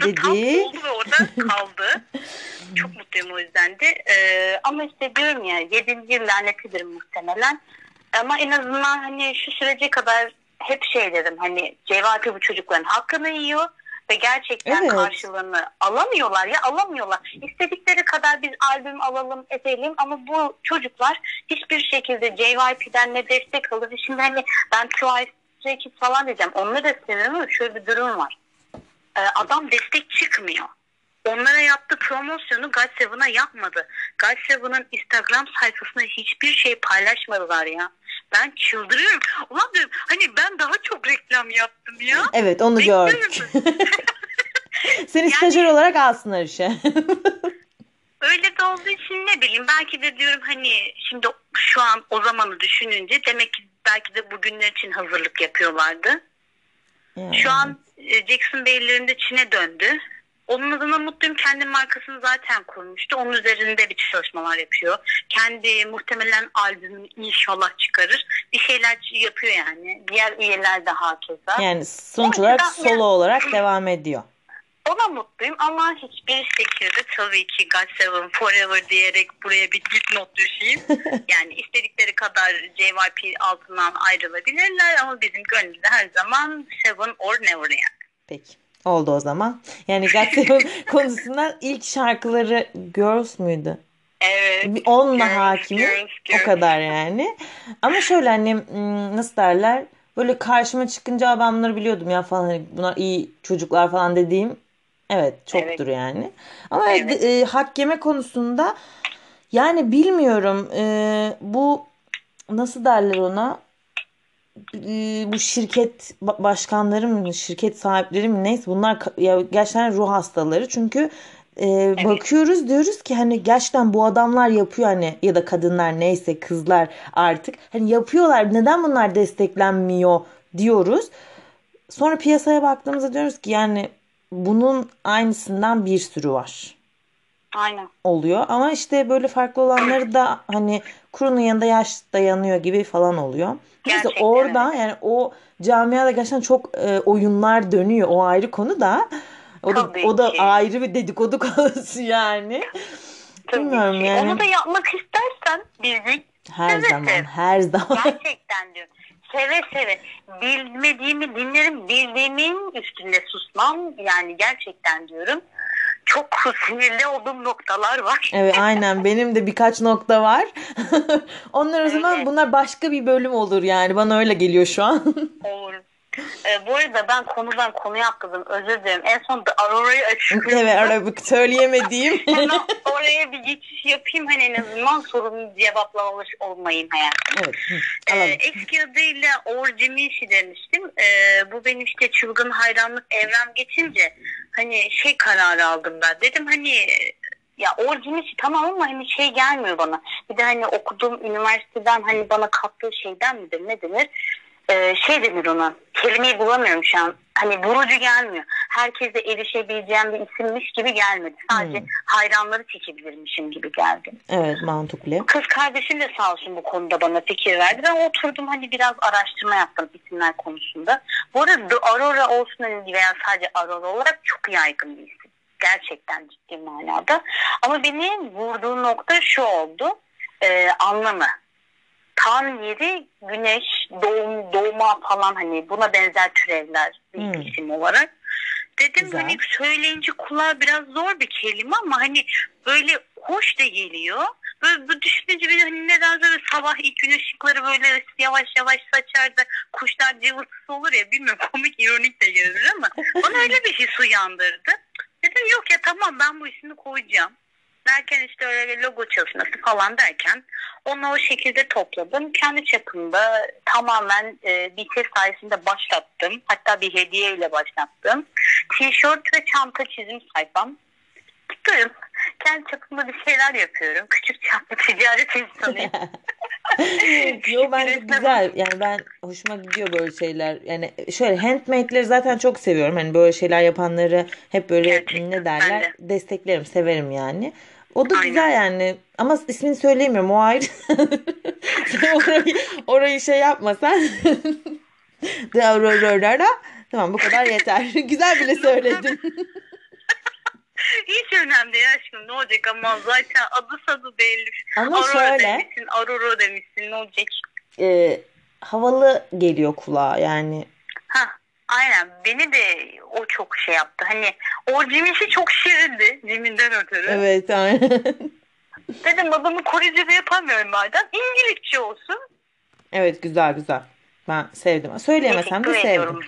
[0.00, 0.14] dedi.
[0.14, 2.04] Tam oldu ve orada kaldı.
[2.74, 3.86] Çok mutluyum o yüzden de.
[3.86, 5.90] Ee, ama işte diyorum ya 7.
[5.90, 7.60] yıl lanetidir muhtemelen.
[8.12, 13.28] Ama en azından hani şu sürece kadar hep şey dedim hani JYP bu çocukların hakkını
[13.28, 13.68] yiyor
[14.10, 14.90] ve gerçekten evet.
[14.90, 17.38] karşılığını alamıyorlar ya alamıyorlar.
[17.42, 24.02] İstedikleri kadar biz albüm alalım edelim ama bu çocuklar hiçbir şekilde JYP'den ne destek alır.
[24.06, 26.52] Şimdi hani ben Twice falan diyeceğim.
[26.54, 28.38] Onları da seviyorum ama şöyle bir durum var.
[29.16, 30.66] Ee, adam destek çıkmıyor.
[31.24, 33.88] Onlara yaptığı promosyonu God yapmadı.
[34.22, 37.90] God Instagram sayfasına hiçbir şey paylaşmadılar ya.
[38.32, 39.20] Ben çıldırıyorum.
[39.50, 42.24] Ulan diyorum hani ben daha çok reklam yaptım ya.
[42.32, 43.38] Evet onu gördük.
[45.08, 46.72] Seni yani, stajyer olarak alsınlar işe.
[48.20, 50.72] öyle de olduğu için ne bileyim belki de diyorum hani
[51.10, 56.20] şimdi şu an o zamanı düşününce demek ki belki de bugünler için hazırlık yapıyorlardı.
[57.16, 59.98] Yani, Şu an e, Jackson Bey'lerinde Çin'e döndü.
[60.50, 61.36] Onun adına mutluyum.
[61.36, 63.16] Kendi markasını zaten kurmuştu.
[63.16, 64.98] Onun üzerinde bir çalışmalar yapıyor.
[65.28, 68.26] Kendi muhtemelen albümünü inşallah çıkarır.
[68.52, 70.02] Bir şeyler yapıyor yani.
[70.12, 71.62] Diğer üyeler de hakeza.
[71.62, 74.22] yani sonuç olarak solo olarak devam ediyor.
[74.88, 80.80] Ona mutluyum ama hiçbir şekilde tabii ki God Seven Forever diyerek buraya bir dipnot düşeyim.
[81.28, 88.00] yani istedikleri kadar JYP altından ayrılabilirler ama bizim gönlümüzde her zaman Seven or Never yani.
[88.28, 88.59] Peki.
[88.84, 89.60] Oldu o zaman.
[89.88, 90.58] Yani Godzilla
[90.90, 93.78] konusundan ilk şarkıları Girls müydü?
[94.20, 94.82] Evet.
[94.86, 96.10] Onunla Girls, girls,
[96.42, 97.36] O kadar yani.
[97.82, 99.84] Ama şöyle hani hmm, nasıl derler?
[100.16, 102.44] Böyle karşıma çıkınca "Aa, ben bunları biliyordum ya falan.
[102.44, 104.56] Hani bunlar iyi çocuklar falan dediğim
[105.10, 106.30] evet çoktur yani.
[106.70, 107.24] Ama evet, Evet.
[107.24, 108.74] e, hak yeme konusunda
[109.52, 110.68] yani bilmiyorum.
[110.76, 111.86] E, bu
[112.50, 113.58] nasıl derler ona?
[114.74, 120.68] E, bu şirket ba- başkanları mı, şirket sahipleri mi neyse bunlar ya gerçekten ruh hastaları.
[120.68, 121.10] Çünkü
[121.60, 126.88] e, bakıyoruz diyoruz ki hani gerçekten bu adamlar yapıyor hani ya da kadınlar neyse kızlar
[127.12, 128.54] artık hani yapıyorlar.
[128.54, 130.20] Neden bunlar desteklenmiyor
[130.56, 131.10] diyoruz.
[131.90, 133.88] Sonra piyasaya baktığımızda diyoruz ki yani
[134.32, 136.79] bunun aynısından bir sürü var
[137.56, 137.88] Aynen.
[138.04, 138.44] oluyor.
[138.48, 140.82] Ama işte böyle farklı olanları da hani
[141.12, 143.48] kurunun yanında yaş dayanıyor gibi falan oluyor.
[143.86, 145.32] Neyse Gerçekten orada yani o
[145.62, 148.08] camiada gerçekten çok e, oyunlar dönüyor.
[148.10, 149.08] O ayrı konu da.
[149.62, 150.42] O da, Tabii o da ki.
[150.42, 152.62] ayrı bir dedikodu konusu yani.
[153.46, 154.06] Tabii Bilmiyorum ki.
[154.06, 154.30] yani.
[154.30, 157.22] Onu da yapmak istersen bir gün Her seve zaman, seve.
[157.22, 157.98] her zaman.
[158.04, 158.92] Gerçekten diyorum.
[159.32, 159.98] Seve seve.
[160.42, 161.88] Bilmediğimi dinlerim.
[161.88, 163.78] Bildiğimin üstünde susmam.
[163.98, 165.40] Yani gerçekten diyorum.
[166.10, 166.26] Çok
[166.66, 168.30] sinirli olduğum noktalar var.
[168.34, 170.44] Evet aynen benim de birkaç nokta var.
[171.52, 172.26] Onlar o zaman Evet.
[172.26, 173.96] bunlar başka bir bölüm olur yani.
[173.96, 175.14] Bana öyle geliyor şu an.
[175.44, 175.74] Olur.
[176.18, 178.44] Ee, bu arada ben konudan konuya atladım.
[178.46, 179.02] Özür dilerim.
[179.04, 180.58] En son Aurora'yı açıkladım.
[180.58, 182.22] evet arabik söyleyemediğim.
[182.26, 184.26] Hemen oraya bir geçiş yapayım.
[184.26, 187.44] Hani en azından sorunu cevaplamamış olmayayım hayatım.
[187.44, 187.56] evet.
[187.68, 188.36] hı, alalım.
[188.40, 190.90] eski adıyla Orcimisi demiştim.
[190.98, 194.14] Ee, bu benim işte çılgın hayranlık evrem geçince
[194.56, 196.20] hani şey kararı aldım ben.
[196.20, 196.86] Dedim hani
[197.58, 200.02] ya Orcimisi tamam ama hani şey gelmiyor bana.
[200.30, 204.08] Bir de hani okuduğum üniversiteden hani bana kattığı şeyden midir ne denir?
[204.70, 205.74] Ee, şey denir ona.
[205.94, 207.14] Kelimeyi bulamıyorum şu an.
[207.38, 208.44] Hani vurucu gelmiyor.
[208.70, 211.36] Herkese erişebileceğim bir isimmiş gibi gelmedi.
[211.50, 211.86] Sadece Hmm.
[212.06, 214.10] hayranları çekebilirmişim gibi geldi.
[214.28, 215.26] Evet mantıklı.
[215.26, 217.82] Kız kardeşim de sağ olsun bu konuda bana fikir verdi.
[217.84, 221.02] Ben oturdum hani biraz araştırma yaptım isimler konusunda.
[221.34, 225.30] Bu arada The Aurora olsun hani veya sadece Aurora olarak çok yaygın bir isim.
[225.60, 227.20] Gerçekten ciddi manada.
[227.62, 229.98] Ama beni vurduğu nokta şu oldu.
[230.42, 231.26] Ee, anlamı.
[232.16, 237.42] Tam yeri güneş, doğum, doğma falan hani buna benzer türevler bir Hmm.
[237.42, 238.14] isim olarak.
[238.78, 239.20] Dedim Güzel.
[239.20, 242.26] hani söyleyince kulağa biraz zor bir kelime ama hani
[242.66, 244.24] böyle hoş da geliyor.
[244.62, 249.36] Böyle bu düşününce bir hani neden böyle sabah ilk gün ışıkları böyle yavaş yavaş saçar
[249.36, 252.88] da kuşlar cıvıltısı olur ya bilmiyorum komik ironik de gelir ama
[253.22, 254.70] bana öyle bir his uyandırdı.
[255.24, 257.32] Dedim yok ya tamam ben bu ismi koyacağım.
[257.96, 260.44] Derken işte öyle logo çalışması falan derken
[260.84, 262.32] onu o şekilde topladım.
[262.32, 266.42] Kendi çapımda tamamen e, bir test sayesinde başlattım.
[266.46, 268.26] Hatta bir hediyeyle başlattım.
[268.78, 270.76] Tişört ve çanta çizim sayfam.
[271.48, 271.92] Tutuyorum.
[272.44, 274.06] Kendi çapımda bir şeyler yapıyorum.
[274.10, 275.90] Küçük çaplı ticaret insanıyım.
[277.48, 278.50] Yo bence güzel.
[278.54, 280.58] Yani ben hoşuma gidiyor böyle şeyler.
[280.64, 282.96] Yani şöyle handmade'leri zaten çok seviyorum.
[282.96, 285.82] Hani böyle şeyler yapanları hep böyle Gerçekten, ne derler?
[285.82, 285.92] de.
[285.98, 287.52] Desteklerim, severim yani.
[287.94, 288.28] O da Aynen.
[288.28, 288.96] güzel yani.
[289.18, 290.30] Ama ismini söyleyemiyorum.
[290.30, 290.64] O ayrı.
[292.14, 294.02] Orayı, orayı şey yapma sen.
[295.54, 296.46] De Aurora.
[296.90, 297.80] Tamam bu kadar yeter.
[298.04, 299.20] güzel bile söyledin.
[301.08, 304.50] Hiç önemli değil aşkım ne olacak ama zaten adı sadı belli.
[304.76, 307.26] Ama Aurora şöyle demişsin, Aurora demişsin ne olacak?
[307.80, 308.20] e,
[308.60, 310.64] havalı geliyor kulağa yani.
[311.08, 311.20] Ha,
[311.70, 314.04] aynen beni de o çok şey yaptı.
[314.08, 314.26] Hani
[314.72, 317.06] o Jimmy'si çok şirindi Jimmy'den ötürü.
[317.10, 317.80] Evet aynen.
[319.04, 321.02] Dedim adamı Korece'de yapamıyorum madem.
[321.12, 322.18] İngilizce olsun.
[322.92, 323.82] Evet güzel güzel.
[324.28, 324.98] Ben sevdim.
[324.98, 326.20] Söyleyemesem de sevdim.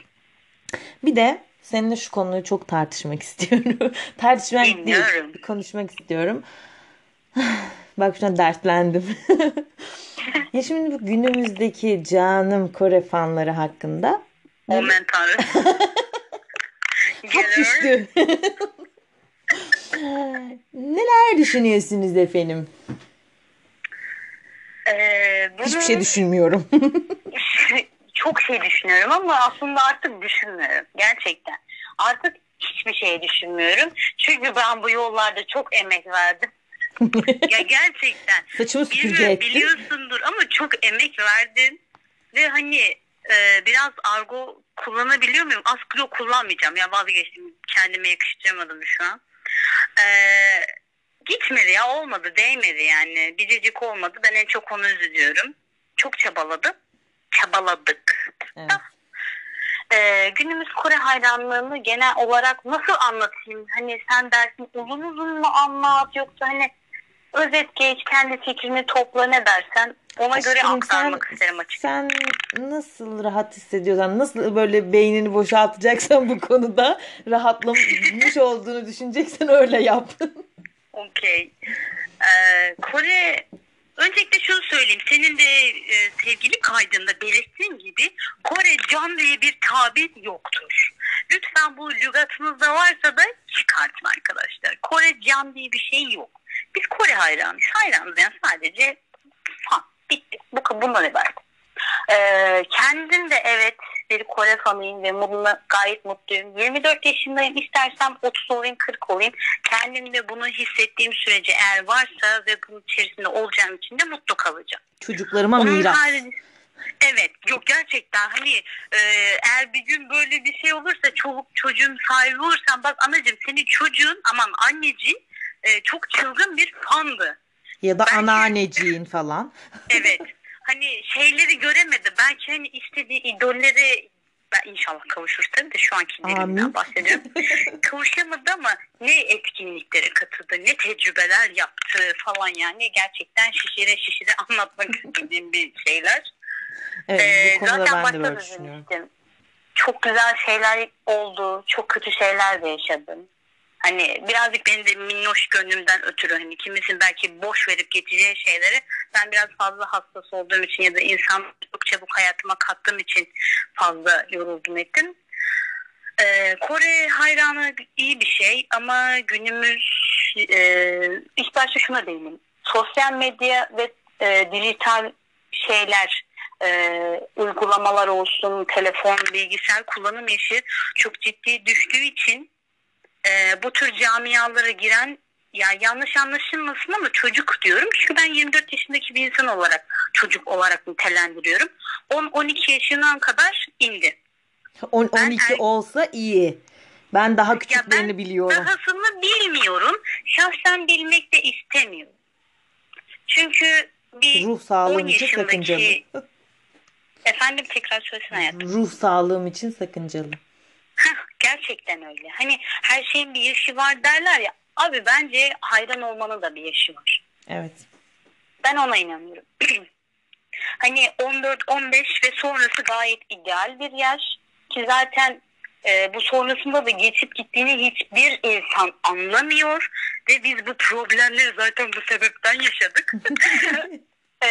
[1.04, 3.92] Bir de seninle şu konuyu çok tartışmak istiyorum.
[4.18, 6.42] Tartışmak değil, konuşmak istiyorum.
[7.98, 9.16] Bak şuna dertlendim.
[10.52, 14.22] ya şimdi bu günümüzdeki canım Kore fanları hakkında
[14.68, 15.36] Omen tanrı.
[17.22, 17.56] Gelir.
[17.56, 18.08] düştü.
[20.74, 22.68] Neler düşünüyorsunuz efendim?
[24.88, 26.68] Ee, bunu Hiçbir şey düşünmüyorum.
[28.14, 30.86] çok şey düşünüyorum ama aslında artık düşünmüyorum.
[30.96, 31.56] Gerçekten.
[31.98, 33.92] Artık hiçbir şey düşünmüyorum.
[34.18, 36.50] Çünkü ben bu yollarda çok emek verdim.
[37.50, 38.44] ya gerçekten.
[38.56, 39.48] Saçımı süpürge ettin.
[39.48, 41.80] biliyorsundur ama çok emek verdin.
[42.34, 42.80] Ve hani
[43.30, 45.62] e, biraz argo kullanabiliyor muyum?
[45.64, 46.76] Askılo kullanmayacağım.
[46.76, 47.54] Ya vazgeçtim.
[47.74, 49.20] Kendime yakıştıramadım şu an.
[49.98, 50.06] E,
[51.26, 52.36] gitmedi ya olmadı.
[52.36, 53.34] Değmedi yani.
[53.38, 54.18] Biricik olmadı.
[54.24, 55.54] Ben en çok onu üzülüyorum.
[55.96, 56.72] Çok çabaladım.
[57.30, 58.32] Çabaladık.
[58.56, 58.70] Evet.
[59.94, 63.66] Ee, günümüz Kore hayranlığını genel olarak nasıl anlatayım?
[63.78, 66.70] Hani sen dersin uzun uzun mu anlat yoksa hani
[67.32, 72.08] özet geç kendi fikrini topla ne dersen ona göre Aşkım, aktarmak isterim açıkçası.
[72.58, 80.10] Sen nasıl rahat hissediyorsan, nasıl böyle beynini boşaltacaksan bu konuda rahatlamış olduğunu düşüneceksen öyle yap.
[80.92, 81.52] Okey.
[82.20, 83.48] Ee, Kore
[83.96, 85.00] öncelikle şunu söyleyeyim.
[85.08, 88.10] Senin de e, sevgili kaydında belirttiğin gibi
[88.44, 90.92] Kore can diye bir tabir yoktur.
[91.32, 94.78] Lütfen bu lügatınızda varsa da çıkartın arkadaşlar.
[94.82, 96.30] Kore can diye bir şey yok.
[96.74, 97.70] Biz Kore hayranıyız.
[97.74, 98.96] Hayranız yani sadece.
[100.52, 101.34] Bu, bundan ibaret.
[102.12, 103.76] Ee, kendim de evet
[104.10, 106.58] bir Kore fanıyım ve bununla gayet mutluyum.
[106.58, 107.56] 24 yaşındayım.
[107.56, 109.32] İstersem 30 olayım 40 olayım.
[109.70, 114.82] Kendim de bunu hissettiğim sürece eğer varsa ve bunun içerisinde olacağım için de mutlu kalacağım.
[115.00, 115.96] Çocuklarıma Onun miras.
[115.96, 116.30] harici-
[117.12, 118.54] Evet yok gerçekten hani
[118.92, 118.98] e,
[119.48, 124.20] eğer bir gün böyle bir şey olursa çoluk çocuğun sahibi olursan bak anacığım senin çocuğun
[124.32, 125.22] aman anneciğin
[125.62, 127.38] e, çok çılgın bir fandı.
[127.82, 129.52] Ya da Belki- anneanneciğin falan.
[129.90, 130.20] Evet.
[130.64, 132.10] hani şeyleri göremedi.
[132.18, 134.08] Belki hani istediği idolleri
[134.52, 136.36] ben inşallah kavuşur tabii de şu anki Amin.
[136.36, 137.24] dilimden bahsediyorum.
[137.82, 145.52] Kavuşamadı ama ne etkinliklere katıldı, ne tecrübeler yaptı falan yani gerçekten şişire şişire anlatmak istediğim
[145.52, 146.32] bir şeyler.
[147.08, 149.08] Evet Ee, bu konuda zaten ben de böyle düşünüyorum.
[149.74, 151.64] Çok güzel şeyler oldu.
[151.66, 153.28] Çok kötü şeyler de yaşadım.
[153.82, 158.80] Hani birazcık benim de minnoş gönlümden ötürü hani kimisin belki boş verip geçeceği şeyleri
[159.14, 163.28] ben biraz fazla hassas olduğum için ya da insan çok çabuk hayatıma kattığım için
[163.74, 165.14] fazla yoruldum ettim.
[166.20, 169.84] Ee, Kore hayranı iyi bir şey ama günümüz
[170.36, 170.58] e,
[171.36, 172.40] ilk başta şuna değineyim.
[172.64, 175.12] Sosyal medya ve e, dijital
[175.50, 176.24] şeyler
[176.64, 176.90] e,
[177.36, 180.62] uygulamalar olsun, telefon, bilgisayar kullanım yaşı
[180.94, 182.51] çok ciddi düştüğü için
[183.28, 185.18] e, bu tür camialara giren
[185.52, 187.88] ya yanlış anlaşılmasın ama çocuk diyorum.
[187.98, 191.68] Çünkü ben 24 yaşındaki bir insan olarak çocuk olarak nitelendiriyorum.
[192.10, 194.16] 10-12 yaşından kadar indi.
[194.92, 196.58] 10, Ben 12 er- olsa iyi.
[197.14, 198.56] Ben daha küçüklerini ben biliyorum.
[198.56, 199.96] dahasını bilmiyorum.
[200.24, 202.12] Şahsen bilmek de istemiyorum.
[203.26, 203.90] Çünkü
[204.22, 205.44] bir Ruh 10 sağlığım için yaşındaki...
[205.46, 205.82] sakıncalı.
[207.24, 208.68] Efendim tekrar söylesene hayatım.
[208.68, 210.30] Ruh sağlığım için sakıncalı.
[210.96, 212.28] Heh, gerçekten öyle.
[212.28, 214.52] Hani her şeyin bir yaşı var derler ya.
[214.76, 217.24] Abi bence hayran olmanın da bir yaşı var.
[217.48, 217.72] Evet.
[218.64, 219.44] Ben ona inanıyorum.
[220.78, 224.22] hani 14-15 ve sonrası gayet ideal bir yaş.
[224.70, 225.42] Ki zaten
[225.86, 229.90] e, bu sonrasında da geçip gittiğini hiçbir insan anlamıyor.
[230.30, 233.14] Ve biz bu problemleri zaten bu sebepten yaşadık.
[234.44, 234.48] e,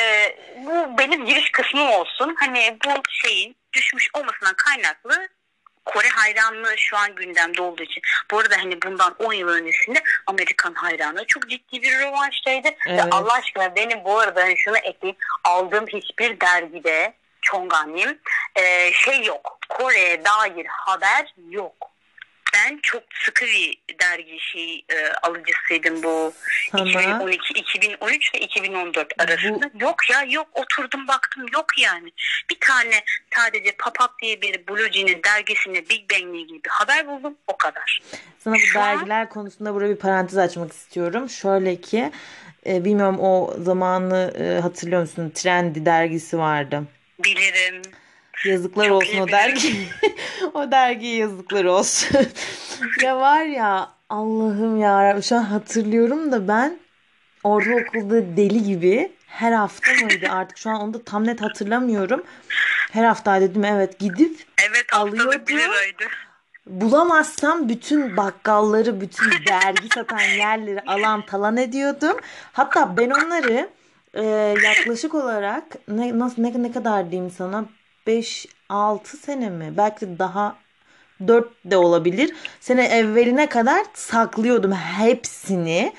[0.58, 2.36] bu benim giriş kısmım olsun.
[2.39, 5.27] Hani bu şeyin düşmüş olmasından kaynaklı
[5.85, 8.03] Kore hayranlığı şu an gündemde olduğu için.
[8.31, 12.67] Bu arada hani bundan 10 yıl öncesinde Amerikan hayranlığı çok ciddi bir rövanştaydı.
[12.67, 13.03] Ve Evet.
[13.11, 15.17] Allah aşkına benim bu arada hani şunu ekleyeyim.
[15.43, 18.19] Aldığım hiçbir dergide Çonganim
[18.55, 19.59] e, şey yok.
[19.69, 21.90] Kore'ye dair haber yok.
[22.53, 26.33] Ben çok sıkı bir dergi şey e, alıcısıydım bu
[26.71, 29.69] Sana 2012, 2013 ve 2014 arasında.
[29.79, 32.11] Yok ya yok oturdum baktım yok yani.
[32.49, 33.03] Bir tane
[33.35, 38.01] sadece Papap diye bir Blue Jean'in dergisinde Big Bang'le ilgili bir haber buldum o kadar.
[38.39, 41.29] sana bu Şu an- dergiler konusunda burada bir parantez açmak istiyorum.
[41.29, 42.11] Şöyle ki
[42.65, 45.31] e, bilmiyorum o zamanı e, hatırlıyor musun?
[45.35, 46.83] Trendy dergisi vardı.
[47.19, 47.81] Bilirim.
[48.45, 49.88] Yazıklar Çok olsun o dergi.
[50.54, 52.19] o dergiye yazıklar olsun.
[53.04, 56.80] ya var ya Allah'ım ya şu an hatırlıyorum da ben
[57.43, 62.24] ortaokulda deli gibi her hafta mıydı artık şu an onu da tam net hatırlamıyorum.
[62.91, 65.24] Her hafta dedim evet gidip Evet Alıyordu.
[65.24, 66.03] haftalık bir liraydı.
[66.65, 72.18] bulamazsam bütün bakkalları, bütün dergi satan yerleri alan talan ediyordum.
[72.53, 73.70] Hatta ben onları
[74.13, 74.24] e,
[74.63, 77.65] yaklaşık olarak ne nasıl ne, ne kadar diyeyim sana
[78.08, 79.74] 5 6 sene mi?
[79.78, 80.56] Belki daha
[81.28, 82.36] 4 de olabilir.
[82.60, 85.93] Sene evveline kadar saklıyordum hepsini.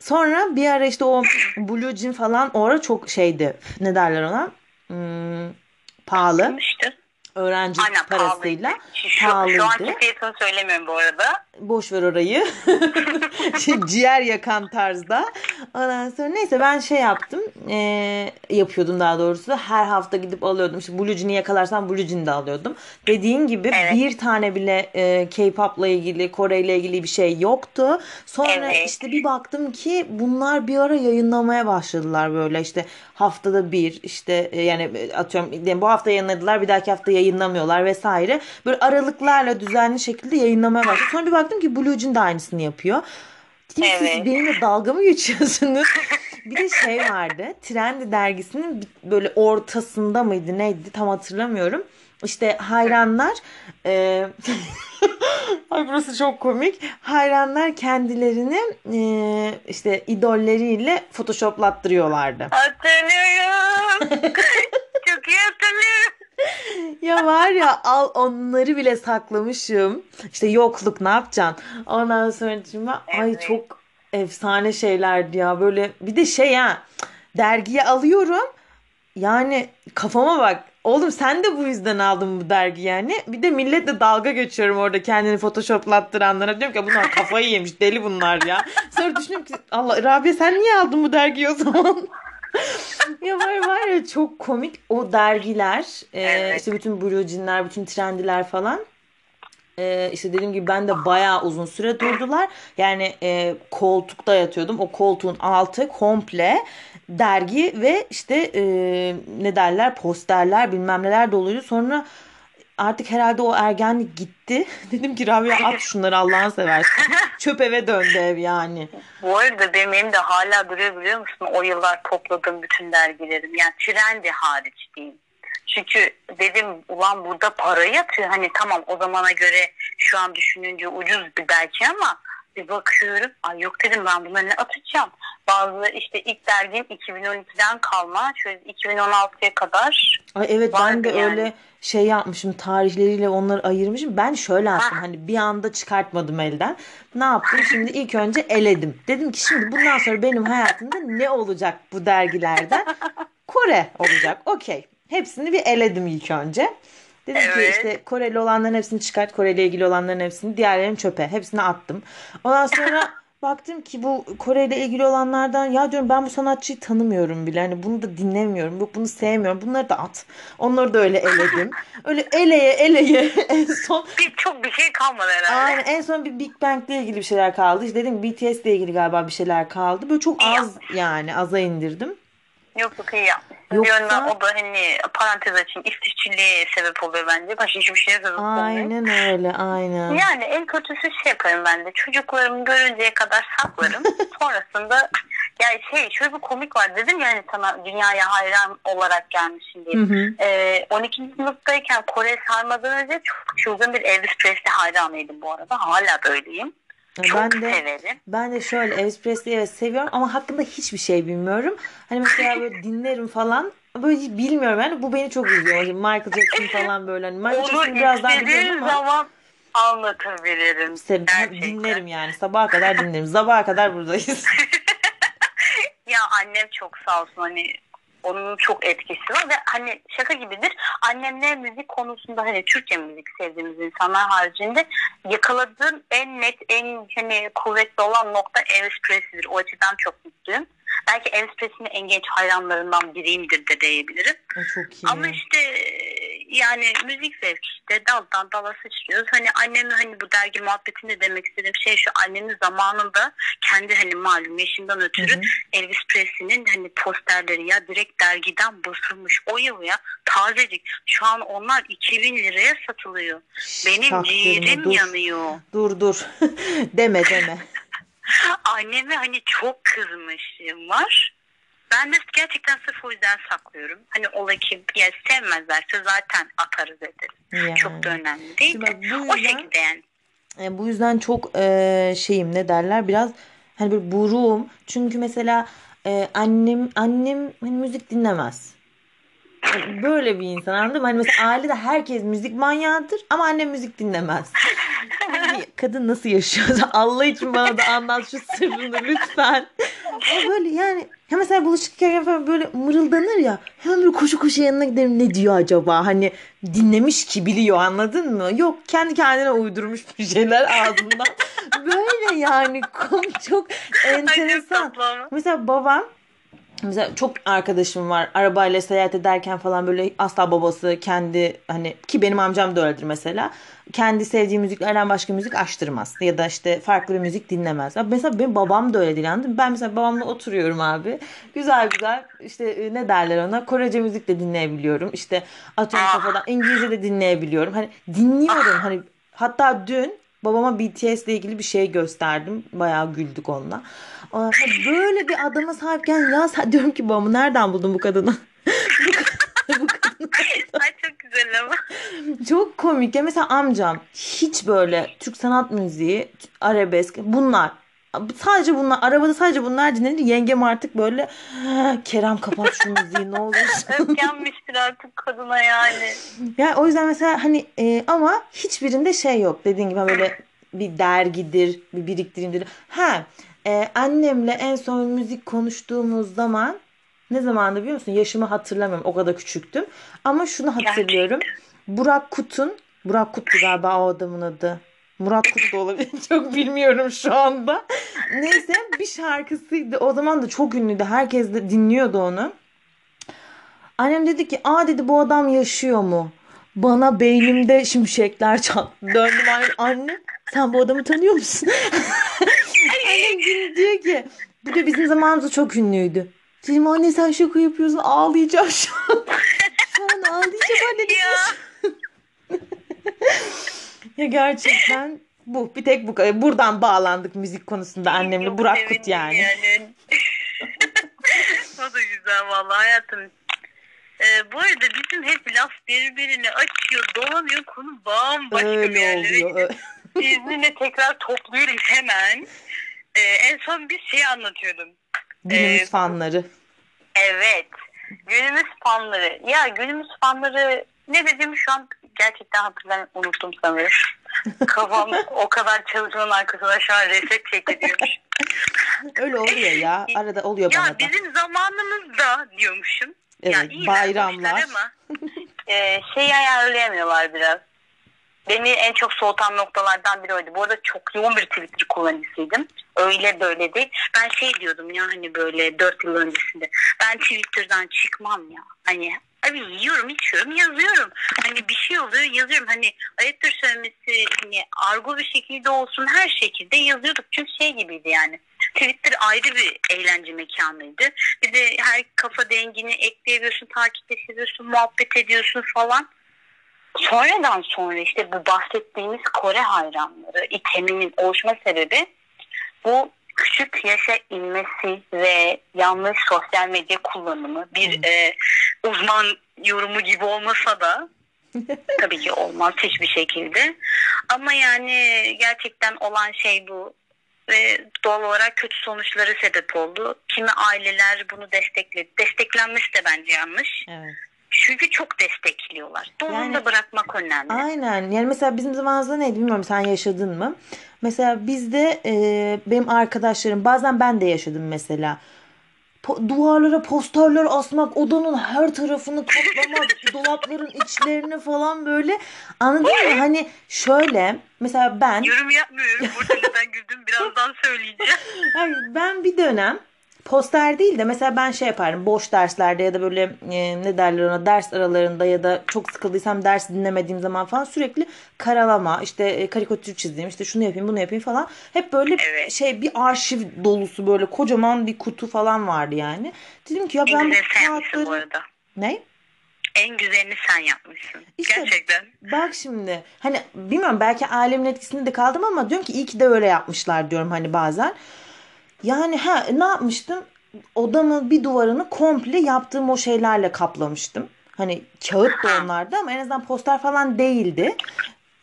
[0.00, 1.22] Sonra bir ara işte o
[1.56, 3.56] Blue Jean falan o ara çok şeydi.
[3.80, 4.50] Ne derler ona?
[4.86, 5.54] Hmm,
[6.06, 6.58] pahalı.
[7.34, 8.84] Öğrenci Aynen parasıyla pahalıydı.
[8.94, 9.62] Şu, şu pahalıydı.
[9.62, 11.47] anki fiyatını söylemiyorum bu arada.
[11.60, 12.44] Boş ver orayı.
[13.58, 15.24] Şey, Ciğer yakan tarzda.
[15.74, 17.40] Ondan sonra neyse ben şey yaptım.
[17.70, 19.56] Ee, yapıyordum daha doğrusu.
[19.56, 20.78] Her hafta gidip alıyordum.
[20.78, 22.74] İşte Blue Jean'i yakalarsam Blue Jean'i de alıyordum.
[23.06, 23.92] Dediğin gibi Evet.
[23.94, 28.00] bir tane bile e, K-pop'la ilgili, Kore ile ilgili bir şey yoktu.
[28.26, 28.88] Sonra Evet.
[28.88, 32.84] işte bir baktım ki bunlar bir ara yayınlamaya başladılar böyle işte
[33.14, 37.84] haftada bir işte e, yani e, atıyorum diyelim bu hafta yayınladılar bir dahaki hafta yayınlamıyorlar
[37.84, 38.40] vesaire.
[38.66, 41.08] Böyle aralıklarla düzenli şekilde yayınlamaya başladı.
[41.12, 43.02] Sonra bir baktım ki Blue Jean de aynısını yapıyor.
[43.70, 44.26] Dedim siz Evet.
[44.26, 45.88] benimle dalga mı geçiyorsunuz?
[46.44, 47.46] bir de şey vardı.
[47.62, 51.82] Trendy dergisinin böyle ortasında mıydı neydi tam hatırlamıyorum.
[52.24, 53.34] İşte hayranlar
[53.86, 54.26] e,
[55.70, 56.80] Ay burası çok komik.
[57.00, 58.60] Hayranlar kendilerini
[58.92, 59.00] e,
[59.68, 62.46] işte idolleriyle photoshoplattırıyorlardı.
[62.50, 63.98] Hatırlıyorum.
[65.08, 66.17] Çok iyi hatırlıyorum.
[67.02, 70.02] Ya var ya al onları bile saklamışım.
[70.32, 71.64] İşte yokluk ne yapacaksın?
[71.86, 73.42] Ondan sonra ay Evet.
[73.42, 73.78] çok
[74.12, 75.60] efsane şeylerdi ya.
[75.60, 76.82] Böyle bir de şey ha
[77.36, 78.46] dergiyi alıyorum.
[79.16, 80.64] Yani kafama bak.
[80.84, 83.14] Oğlum sen de bu yüzden aldın bu dergi yani.
[83.26, 86.60] Bir de milletle dalga geçiyorum orada kendini photoshoplattıranlara.
[86.60, 88.64] Diyorum ki bunlar kafayı yemiş deli bunlar ya.
[88.96, 92.08] Sonra düşünüyorum ki Allah Rabia sen niye aldın bu dergiyi o zaman?
[93.22, 96.58] ya var var ya çok komik o dergiler e, Evet.
[96.60, 98.80] işte bütün Blue Jean'ler bütün trendiler falan.
[99.78, 102.48] E, işte dediğim gibi ben de bayağı uzun süre durdular.
[102.78, 104.80] Yani e, koltukta yatıyordum.
[104.80, 106.58] O koltuğun altı komple
[107.08, 108.62] dergi ve işte e,
[109.40, 111.62] ne derler posterler bilmem neler doluydu.
[111.62, 112.06] Sonra
[112.78, 117.04] artık herhalde o ergenlik gitti dedim ki Rabia at şunları Allah'ını seversen
[117.38, 118.88] çöp eve döndü ev yani
[119.22, 121.46] Bu arada benim elimde hala duruyor biliyor musun?
[121.52, 123.54] O yıllar topladığım bütün dergilerim.
[123.54, 125.14] Yani trendi hariç diyeyim.
[125.66, 128.28] Çünkü dedim ulan burada para yatıyor.
[128.28, 132.20] Hani tamam o zamana göre şu an düşününce ucuz bir belki ama
[132.58, 133.30] bir bakıyorum.
[133.42, 135.10] Ay yok dedim ben bunları ne atacağım.
[135.48, 138.32] Bazıları işte ilk dergim 2012'den kalma.
[138.36, 140.20] Şöyle 2016'ya kadar.
[140.34, 141.30] Ay evet ben de yani.
[141.30, 144.16] öyle şey yapmışım tarihleriyle onları ayırmışım.
[144.16, 146.76] Ben şöyle yaptım hani bir anda çıkartmadım elden.
[147.14, 147.60] Ne yaptım?
[147.70, 149.00] Şimdi ilk önce eledim.
[149.08, 152.86] Dedim ki şimdi bundan sonra benim hayatımda ne olacak bu dergilerden?
[153.46, 154.42] Kore olacak.
[154.46, 154.86] Okey.
[155.08, 156.74] Hepsini bir eledim ilk önce.
[157.28, 157.74] Dedim ki Evet.
[157.76, 159.32] işte Koreli olanların hepsini çıkart.
[159.32, 160.56] Koreli ilgili olanların hepsini.
[160.56, 161.28] Diğerlerini çöpe.
[161.28, 162.02] Hepsini attım.
[162.44, 163.08] Ondan sonra
[163.42, 167.60] baktım ki bu Kore ile ilgili olanlardan ya diyorum ben bu sanatçıyı tanımıyorum bile.
[167.60, 168.80] Hani bunu da dinlemiyorum.
[168.80, 169.60] Yok bunu sevmiyorum.
[169.62, 170.26] Bunları da at.
[170.58, 171.70] Onları da öyle eledim.
[172.04, 175.60] Öyle eleye eleye en son Bir, çok bir şey kalmadı herhalde.
[175.64, 177.84] Aynen en son bir Big Bang ile ilgili bir şeyler kaldı.
[177.84, 180.10] İşte dedim BTS ile ilgili galiba bir şeyler kaldı.
[180.10, 182.14] Böyle çok az yani aza indirdim.
[182.78, 183.58] Yok yok iyi yapmışsın.
[183.72, 187.58] Yoksa- Bir yönden o da hani parantez açayım işsizçiliğe sebep oluyor bence.
[187.58, 188.64] Başka hiçbir şeye sebep olmuyor.
[188.66, 190.12] Aynen öyle aynen.
[190.14, 191.92] Yani en kötüsü şey yaparım ben de.
[191.94, 194.02] Çocuklarımı görünceye kadar saklarım.
[194.40, 195.10] Sonrasında
[195.62, 199.94] yani şey şöyle bir komik var dedim yani sana dünyaya hayran olarak gelmişim diye.
[199.96, 200.34] Hı hı.
[200.40, 201.22] Ee, 12.
[201.36, 205.76] sınıftayken Kore sarmadan önce çok çılgın bir Elvis Presley hayranıydım bu arada.
[205.80, 206.72] Hala da öyleyim.
[207.22, 208.20] Çok Ben de severim.
[208.26, 211.76] ben de şöyle Elvis Presley'i evet seviyorum ama hakkında hiçbir şey bilmiyorum.
[212.08, 213.72] Hani mesela böyle dinlerim falan.
[214.02, 215.76] Böyle hiç bilmiyorum yani bu beni çok üzüyor.
[215.76, 219.28] Hani Michael Jackson falan böyle hani Michael Onu Jackson'ı biraz daha biliyorum ama zaman
[219.74, 220.94] anlatabilirim.
[220.94, 221.60] se- Gerçekten.
[221.62, 223.26] dinlerim yani sabaha kadar dinlerim.
[223.26, 224.58] Sabaha kadar buradayız.
[226.06, 227.72] Ya annem çok sağ olsun hani
[228.22, 230.72] onun çok etkisi var ve hani şaka gibidir.
[231.02, 234.84] Annemle müzik konusunda hani Türkçe müzik sevdiğimiz insanlar haricinde
[235.28, 239.46] yakaladığım en net en hani kuvvetli olan nokta Elvis Presley'dir.
[239.50, 240.66] O açıdan çok mutluyum.
[241.08, 244.34] Belki Presley'nin en genç hayranlarından biriyimdir de diyebilirim.
[244.56, 245.06] Ay, çok iyi.
[245.08, 245.58] Ama işte
[246.48, 249.28] yani müzik zevki işte daldan dala sıçrıyoruz.
[249.32, 254.58] Hani annemle hani bu dergi muhabbetinde demek istediğim şey şu annemin zamanında kendi hani malum
[254.58, 255.42] yaşından ötürü Hı hı.
[255.72, 260.82] Elvis Presley'nin hani posterleri ya direkt dergiden basılmış o yıl ya tazecik.
[261.06, 263.40] Şu an onlar 2000 liraya satılıyor.
[263.86, 264.90] Benim Çaktırma, ciğerim dur.
[264.90, 265.60] yanıyor.
[265.72, 266.26] Dur dur.
[266.96, 267.58] deme deme.
[268.78, 271.34] Anneme hani çok kızmışlığım var.
[271.92, 273.98] Ben de gerçekten sırf o yüzden saklıyorum.
[274.08, 277.38] Hani ola ki ya sevmezlerse zaten atarız ederiz.
[277.68, 277.74] Yani.
[277.78, 279.00] Çok da önemli değil de.
[279.10, 280.02] bu O yüzden- şekilde yani.
[280.60, 283.30] E, bu yüzden çok e, şeyim ne derler biraz
[283.76, 284.66] hani böyle buruğum.
[284.86, 285.68] Çünkü mesela
[286.06, 288.74] e, annem annem hani müzik dinlemez.
[290.02, 291.06] Böyle bir insan anladın mı?
[291.06, 294.52] Hani mesela ailede herkes müzik manyağıdır ama annem müzik dinlemez.
[295.30, 296.68] Hani kadın nasıl yaşıyor?
[296.92, 299.66] Allah için bana da anlat şu sırrını lütfen.
[300.12, 303.58] Ama böyle yani ya mesela bulaşık yıkarken falan böyle mırıldanır ya.
[303.78, 306.06] Hemen böyle koşu koşu yanına giderim ne diyor acaba?
[306.06, 306.32] Hani
[306.74, 308.50] dinlemiş ki biliyor anladın mı?
[308.56, 311.26] Yok kendi kendine uydurmuş bir şeyler ağzından.
[311.84, 312.80] böyle yani
[313.48, 313.66] çok
[314.06, 314.92] enteresan.
[315.30, 316.04] Mesela babam
[316.82, 322.38] Mesela çok arkadaşım var arabayla seyahat ederken falan böyle asla babası kendi hani ki benim
[322.38, 323.50] amcam da öyledir mesela.
[323.92, 327.96] Kendi sevdiği müziklerden başka müzik açtırmaz ya da işte farklı bir müzik dinlemez.
[328.10, 329.28] Mesela benim babam da öyle değil?
[329.44, 331.18] Ben mesela babamla oturuyorum abi.
[331.54, 335.10] Güzel güzel işte e, ne derler ona Korece müzik de dinleyebiliyorum.
[335.12, 335.42] İşte
[335.76, 337.72] atom kafadan İngilizce de dinleyebiliyorum.
[337.72, 339.00] Hani dinliyorum hani
[339.32, 340.14] hatta dün
[340.44, 342.64] babama BTS ile ilgili bir şey gösterdim.
[342.72, 343.82] Bayağı güldük onunla.
[344.86, 348.34] Böyle bir adama sahipken ya sen diyorum ki babamı nereden buldun bu kadını?
[349.68, 350.28] bu kadını.
[350.80, 351.74] Ay çok güzel ama.
[352.48, 353.14] Çok komik.
[353.14, 357.72] Ya mesela amcam hiç böyle Türk sanat müziği, arabesk bunlar
[358.38, 360.18] Sadece bunlar arabada sadece bunlar dinlenir.
[360.18, 361.28] Yengem artık böyle
[362.04, 363.56] Kerem kapat şu müziği ne olur.
[363.98, 366.12] Öfkenmiştir artık kadına yani.
[366.58, 369.64] Yani o yüzden mesela hani e, ama hiçbirinde şey yok.
[369.64, 370.38] Dediğin gibi böyle
[370.72, 372.64] bir dergidir, bir biriktirimdir.
[372.88, 373.22] Ha
[373.68, 376.78] e, annemle en son müzik konuştuğumuz zaman
[377.30, 378.12] ne zamandı biliyor musun?
[378.12, 379.06] Yaşımı hatırlamıyorum.
[379.06, 379.84] O kadar küçüktüm.
[380.24, 381.40] Ama şunu hatırlıyorum.
[381.88, 384.80] Burak Kut'un Burak Kut'tu galiba o adamın adı.
[385.18, 386.08] Murat Kut da olabilir.
[386.28, 387.84] Çok bilmiyorum şu anda.
[388.34, 389.98] Neyse bir şarkısıydı.
[389.98, 391.04] O zaman da çok ünlüydü.
[391.04, 392.52] Herkes de dinliyordu onu.
[393.98, 396.32] Annem dedi ki aa dedi bu adam yaşıyor mu?
[396.76, 399.06] Bana beynimde şimşekler çattı.
[399.14, 400.18] Döndüm anne, anne
[400.52, 401.68] sen bu adamı tanıyor musun?
[403.08, 404.26] Annem diyor ki
[404.64, 406.32] bu da bizim zamanımızda çok ünlüydü.
[406.68, 409.24] Dedim anne sen şaka yapıyorsun ağlayacağım şu an.
[409.96, 411.02] şu an ağlayacağım anne.
[411.12, 412.58] Ya.
[414.16, 415.74] ya gerçekten bu.
[415.76, 416.42] Bir tek bu.
[416.42, 418.58] Buradan bağlandık müzik konusunda annemle.
[418.58, 419.38] Burak Kut yani.
[419.38, 419.88] yani.
[421.78, 423.20] o da güzel vallahi hayatım.
[424.20, 429.70] Ee, bu arada bizim hep laf birbirini açıyor, dolanıyor, konu bambaşka Öyle bir yerlere oluyor.
[430.20, 432.46] İzninle tekrar topluyoruz hemen.
[433.18, 434.88] Ee, en son bir şey anlatıyordum.
[435.44, 436.44] Günümüz ee, fanları.
[437.14, 437.66] Evet.
[438.26, 439.40] Günümüz fanları.
[439.46, 441.88] Ya günümüz fanları ne dediğimi şu an
[442.18, 443.10] gerçekten hatırlamıyorum.
[443.14, 443.90] Unuttum sanırım.
[444.66, 448.10] Kafam o kadar çalışmanın arkasına şu an reset çekiliyormuş.
[449.16, 450.06] Öyle oluyor ya.
[450.14, 451.04] Arada oluyor ya bana da.
[451.04, 453.14] Ya bizim zamanımızda diyormuşum.
[453.42, 454.62] Evet, ya iyi bayramlar.
[454.62, 454.92] Ama
[455.66, 457.58] e, şeyi ayarlayamıyorlar biraz.
[458.48, 460.50] Beni en çok soğutan noktalardan biri oydu.
[460.54, 462.68] Bu arada çok yoğun bir Twitter kullanıcısıydım.
[462.98, 463.88] Öyle böyle değil.
[464.14, 466.70] Ben şey diyordum ya hani böyle dört yıl öncesinde.
[467.00, 468.62] Ben Twitter'dan çıkmam ya.
[468.84, 469.12] Hani
[469.46, 471.10] Abi yiyorum, içiyorum, yazıyorum.
[471.44, 472.66] Hani bir şey oluyor, yazıyorum.
[472.66, 477.24] Hani ayıptır söylemesi, hani argo bir şekilde olsun her şekilde yazıyorduk.
[477.30, 478.40] Çünkü şey gibiydi yani.
[478.74, 481.04] Twitter ayrı bir eğlence mekanıydı.
[481.42, 486.08] Bir de her kafa dengini ekleyebiliyorsun, takipleşebiliyorsun, muhabbet ediyorsun falan.
[486.96, 492.06] Sonradan sonra işte bu bahsettiğimiz Kore hayranları iteminin oluşma sebebi
[492.84, 498.36] bu küçük yaşa inmesi ve yanlış sosyal medya kullanımı bir e,
[498.86, 499.26] uzman
[499.64, 501.08] yorumu gibi olmasa da
[502.00, 503.74] tabii ki olmaz hiçbir şekilde.
[504.28, 506.94] Ama yani gerçekten olan şey bu
[507.48, 510.14] ve doğal olarak kötü sonuçları sebep oldu.
[510.28, 512.10] Kimi aileler bunu destekledi.
[512.18, 513.84] Desteklenmesi de bence yanlış.
[513.88, 514.14] Evet.
[514.50, 516.10] Çünkü çok destekliyorlar.
[516.20, 517.52] Doğru yani, bırakmak önemli.
[517.52, 518.10] Aynen.
[518.10, 520.56] Yani mesela bizim zamanımızda neydi bilmiyorum sen yaşadın mı?
[521.02, 522.12] Mesela bizde e,
[522.66, 525.18] benim arkadaşlarım bazen ben de yaşadım mesela.
[526.02, 532.18] Po- duvarlara posterler asmak, odanın her tarafını kaplamak, dolapların içlerini falan böyle.
[532.60, 533.18] Anladın mı?
[533.18, 535.22] Hani şöyle mesela ben...
[535.22, 536.06] Yorum yapmıyorum.
[536.16, 538.18] Burada neden güldüm birazdan söyleyeceğim.
[538.54, 539.78] Hayır, ben bir dönem
[540.28, 544.24] poster değil de mesela ben şey yaparım boş derslerde ya da böyle e, ne derler
[544.24, 548.06] ona ders aralarında ya da çok sıkıldıysam ders dinlemediğim zaman falan sürekli
[548.38, 552.52] karalama işte e, karikatür çizeyim işte şunu yapayım bunu yapayım falan hep böyle evet.
[552.52, 556.32] şey bir arşiv dolusu böyle kocaman bir kutu falan vardı yani.
[556.70, 557.34] Dedim ki ya ben bu
[557.66, 558.06] kağıtları...
[558.06, 558.42] bu arada.
[558.76, 559.02] Ne?
[559.74, 561.20] En güzelini sen yapmışsın.
[561.38, 562.06] İşte, Gerçekten.
[562.32, 566.26] Bak şimdi hani bilmiyorum belki alemin etkisinde de kaldım ama diyorum ki iyi ki de
[566.26, 567.94] öyle yapmışlar diyorum hani bazen.
[568.82, 570.24] Yani ha ne yapmıştım?
[570.74, 574.26] Odamın bir duvarını komple yaptığım o şeylerle kaplamıştım.
[574.56, 577.76] Hani kağıt da onlardı ama en azından poster falan değildi.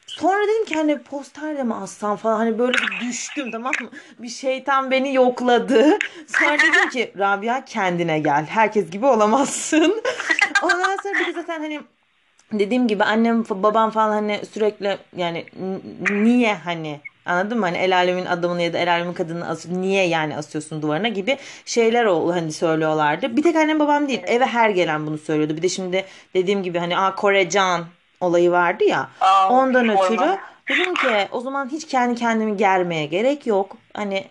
[0.08, 3.90] Sonra dedim ki hani poster de mi assam falan hani böyle bir düştüm tamam mı?
[4.20, 5.98] Bir şeytan beni yokladı.
[6.28, 8.46] Sonra dedim ki Rabia kendine gel.
[8.46, 10.04] Herkes gibi olamazsın.
[10.64, 11.82] Ondan sonra bir de zaten hani
[12.54, 15.46] dediğim gibi annem babam falan hani sürekli yani
[16.10, 17.66] niye hani Anladın mı?
[17.66, 21.38] Hani el alemin adamını ya da el alemin kadını as niye yani asıyorsun duvarına gibi
[21.66, 23.38] şeyler o hani söylüyorlardı.
[23.38, 24.22] Bir tek annem babam değil.
[24.26, 25.58] Eve her gelen bunu söylüyordu.
[25.58, 27.86] Bir de şimdi dediğim gibi hani Aa, Kore Can
[28.22, 29.10] olayı vardı ya.
[29.22, 30.38] Aa, ondan ötürü
[30.70, 33.78] dedim ki o zaman hiç kendi kendimi germeye gerek yok.
[33.94, 34.26] Hani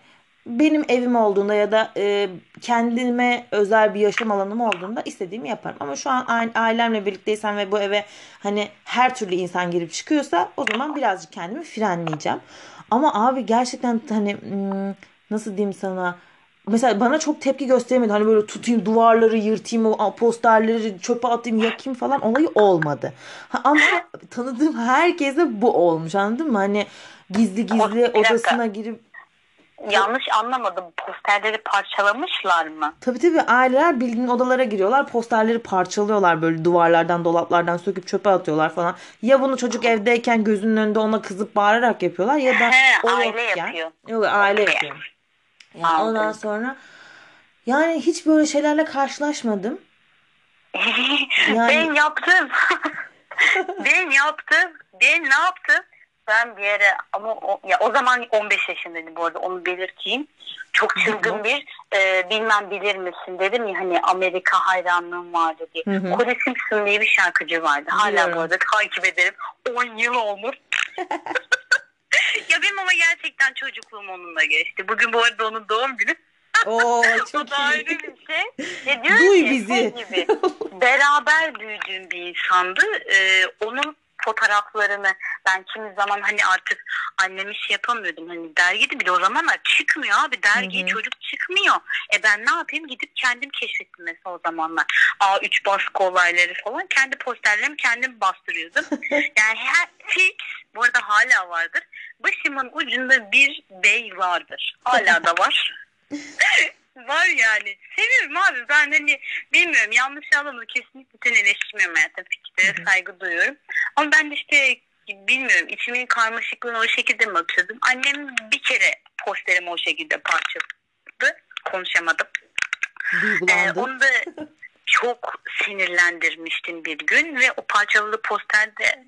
[0.45, 2.29] benim evim olduğunda ya da e,
[2.61, 5.77] kendime özel bir yaşam alanım olduğunda istediğimi yaparım.
[5.79, 8.05] Ama şu an ailemle birlikteysem ve bu eve
[8.39, 12.39] hani her türlü insan girip çıkıyorsa o zaman birazcık kendimi frenleyeceğim.
[12.91, 14.93] Ama abi gerçekten hani hmm,
[15.31, 16.15] nasıl diyeyim sana
[16.67, 18.11] mesela bana çok tepki göstermedi.
[18.11, 23.13] Hani böyle tutayım duvarları yırtayım o posterleri çöpe atayım yakayım falan olayı olmadı.
[23.49, 23.79] Ha, ama
[24.29, 26.57] tanıdığım herkese bu olmuş anladın mı?
[26.57, 26.87] Hani
[27.29, 28.99] gizli gizli odasına girip
[29.89, 30.85] Yanlış anlamadım.
[30.97, 32.93] Posterleri parçalamışlar mı?
[33.01, 35.07] Tabii tabii aileler bildiğin odalara giriyorlar.
[35.07, 38.95] Posterleri parçalıyorlar böyle duvarlardan dolaplardan söküp çöpe atıyorlar falan.
[39.21, 43.41] Ya bunu çocuk evdeyken gözünün önünde ona kızıp bağırarak yapıyorlar ya da He, o aile
[43.41, 43.91] yokken, yapıyor.
[44.07, 45.13] Yok aile yapıyor.
[45.75, 46.75] Yani ondan sonra
[47.65, 49.81] yani hiç böyle şeylerle karşılaşmadım.
[51.53, 51.69] yani...
[51.69, 52.49] ben yaptım.
[53.85, 54.71] ben yaptım.
[55.01, 55.85] Ben ne yaptım?
[56.27, 60.27] Ben bir yere ama o, ya o zaman 15 yaşındaydım bu arada onu belirteyim.
[60.73, 61.65] Çok çılgın bir
[61.95, 65.83] e, bilmem bilir misin dedim ya hani Amerika hayranlığım vardı diye.
[65.85, 66.35] Hı hı.
[66.43, 67.89] Simpson diye bir şarkıcı vardı.
[67.89, 68.35] Hala Biliyorum.
[68.35, 69.33] bu arada takip ederim.
[69.75, 70.55] 10 yıl olmuş.
[72.49, 74.87] ya benim ama gerçekten çocukluğum onunla geçti.
[74.87, 76.15] Bugün bu arada onun doğum günü.
[76.65, 78.67] Oo, çok o da ayrı bir şey.
[78.85, 79.75] Ya Duy ki, bizi.
[79.75, 80.27] Şey gibi,
[80.81, 82.81] beraber büyüdüğüm bir insandı.
[83.13, 83.95] Ee, onun
[84.25, 85.13] fotoğraflarını
[85.47, 86.83] ben kimi zaman hani artık
[87.17, 88.27] annemi şey yapamıyordum.
[88.27, 90.43] Hani dergide bile o zamanlar çıkmıyor abi.
[90.43, 91.75] Dergi çocuk çıkmıyor.
[92.13, 92.87] E ben ne yapayım?
[92.87, 94.85] Gidip kendim keşfettim mesela o zamanlar.
[95.19, 96.87] A3 baskı olayları falan.
[96.87, 98.85] Kendi posterlerimi kendim bastırıyordum.
[99.11, 100.35] yani her fix
[100.75, 101.83] bu arada hala vardır.
[102.19, 104.77] Başımın ucunda bir bey vardır.
[104.83, 105.85] Hala da var.
[106.95, 107.77] var yani.
[107.95, 108.69] Seviyorum abi.
[108.69, 109.19] Ben hani
[109.53, 110.67] bilmiyorum yanlış anlamadım.
[110.67, 112.25] Kesinlikle seni eleştirmiyorum hayatım.
[112.29, 113.57] Fikirlere saygı duyuyorum.
[113.95, 117.77] Ama ben de işte bilmiyorum içimin karmaşıklığını o şekilde mi atıyordum.
[117.81, 121.41] Annem bir kere posterimi o şekilde parçaladı.
[121.65, 122.27] Konuşamadım.
[123.49, 124.07] Ee, onu da
[124.85, 129.05] çok sinirlendirmiştim bir gün ve o parçalı posterde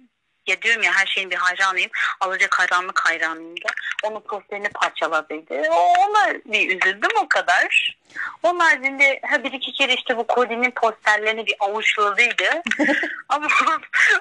[0.47, 1.91] ya diyorum ya her şeyin bir hayranıyım.
[2.19, 3.69] Alacak hayranlık hayranıyım da.
[4.03, 5.61] Onun posterini parçaladıydı.
[5.69, 7.97] Ona bir üzüldüm o kadar.
[8.43, 12.63] Onun haricinde ha, bir iki kere işte bu Cody'nin posterlerini bir avuçladıydı.
[13.29, 13.47] Ama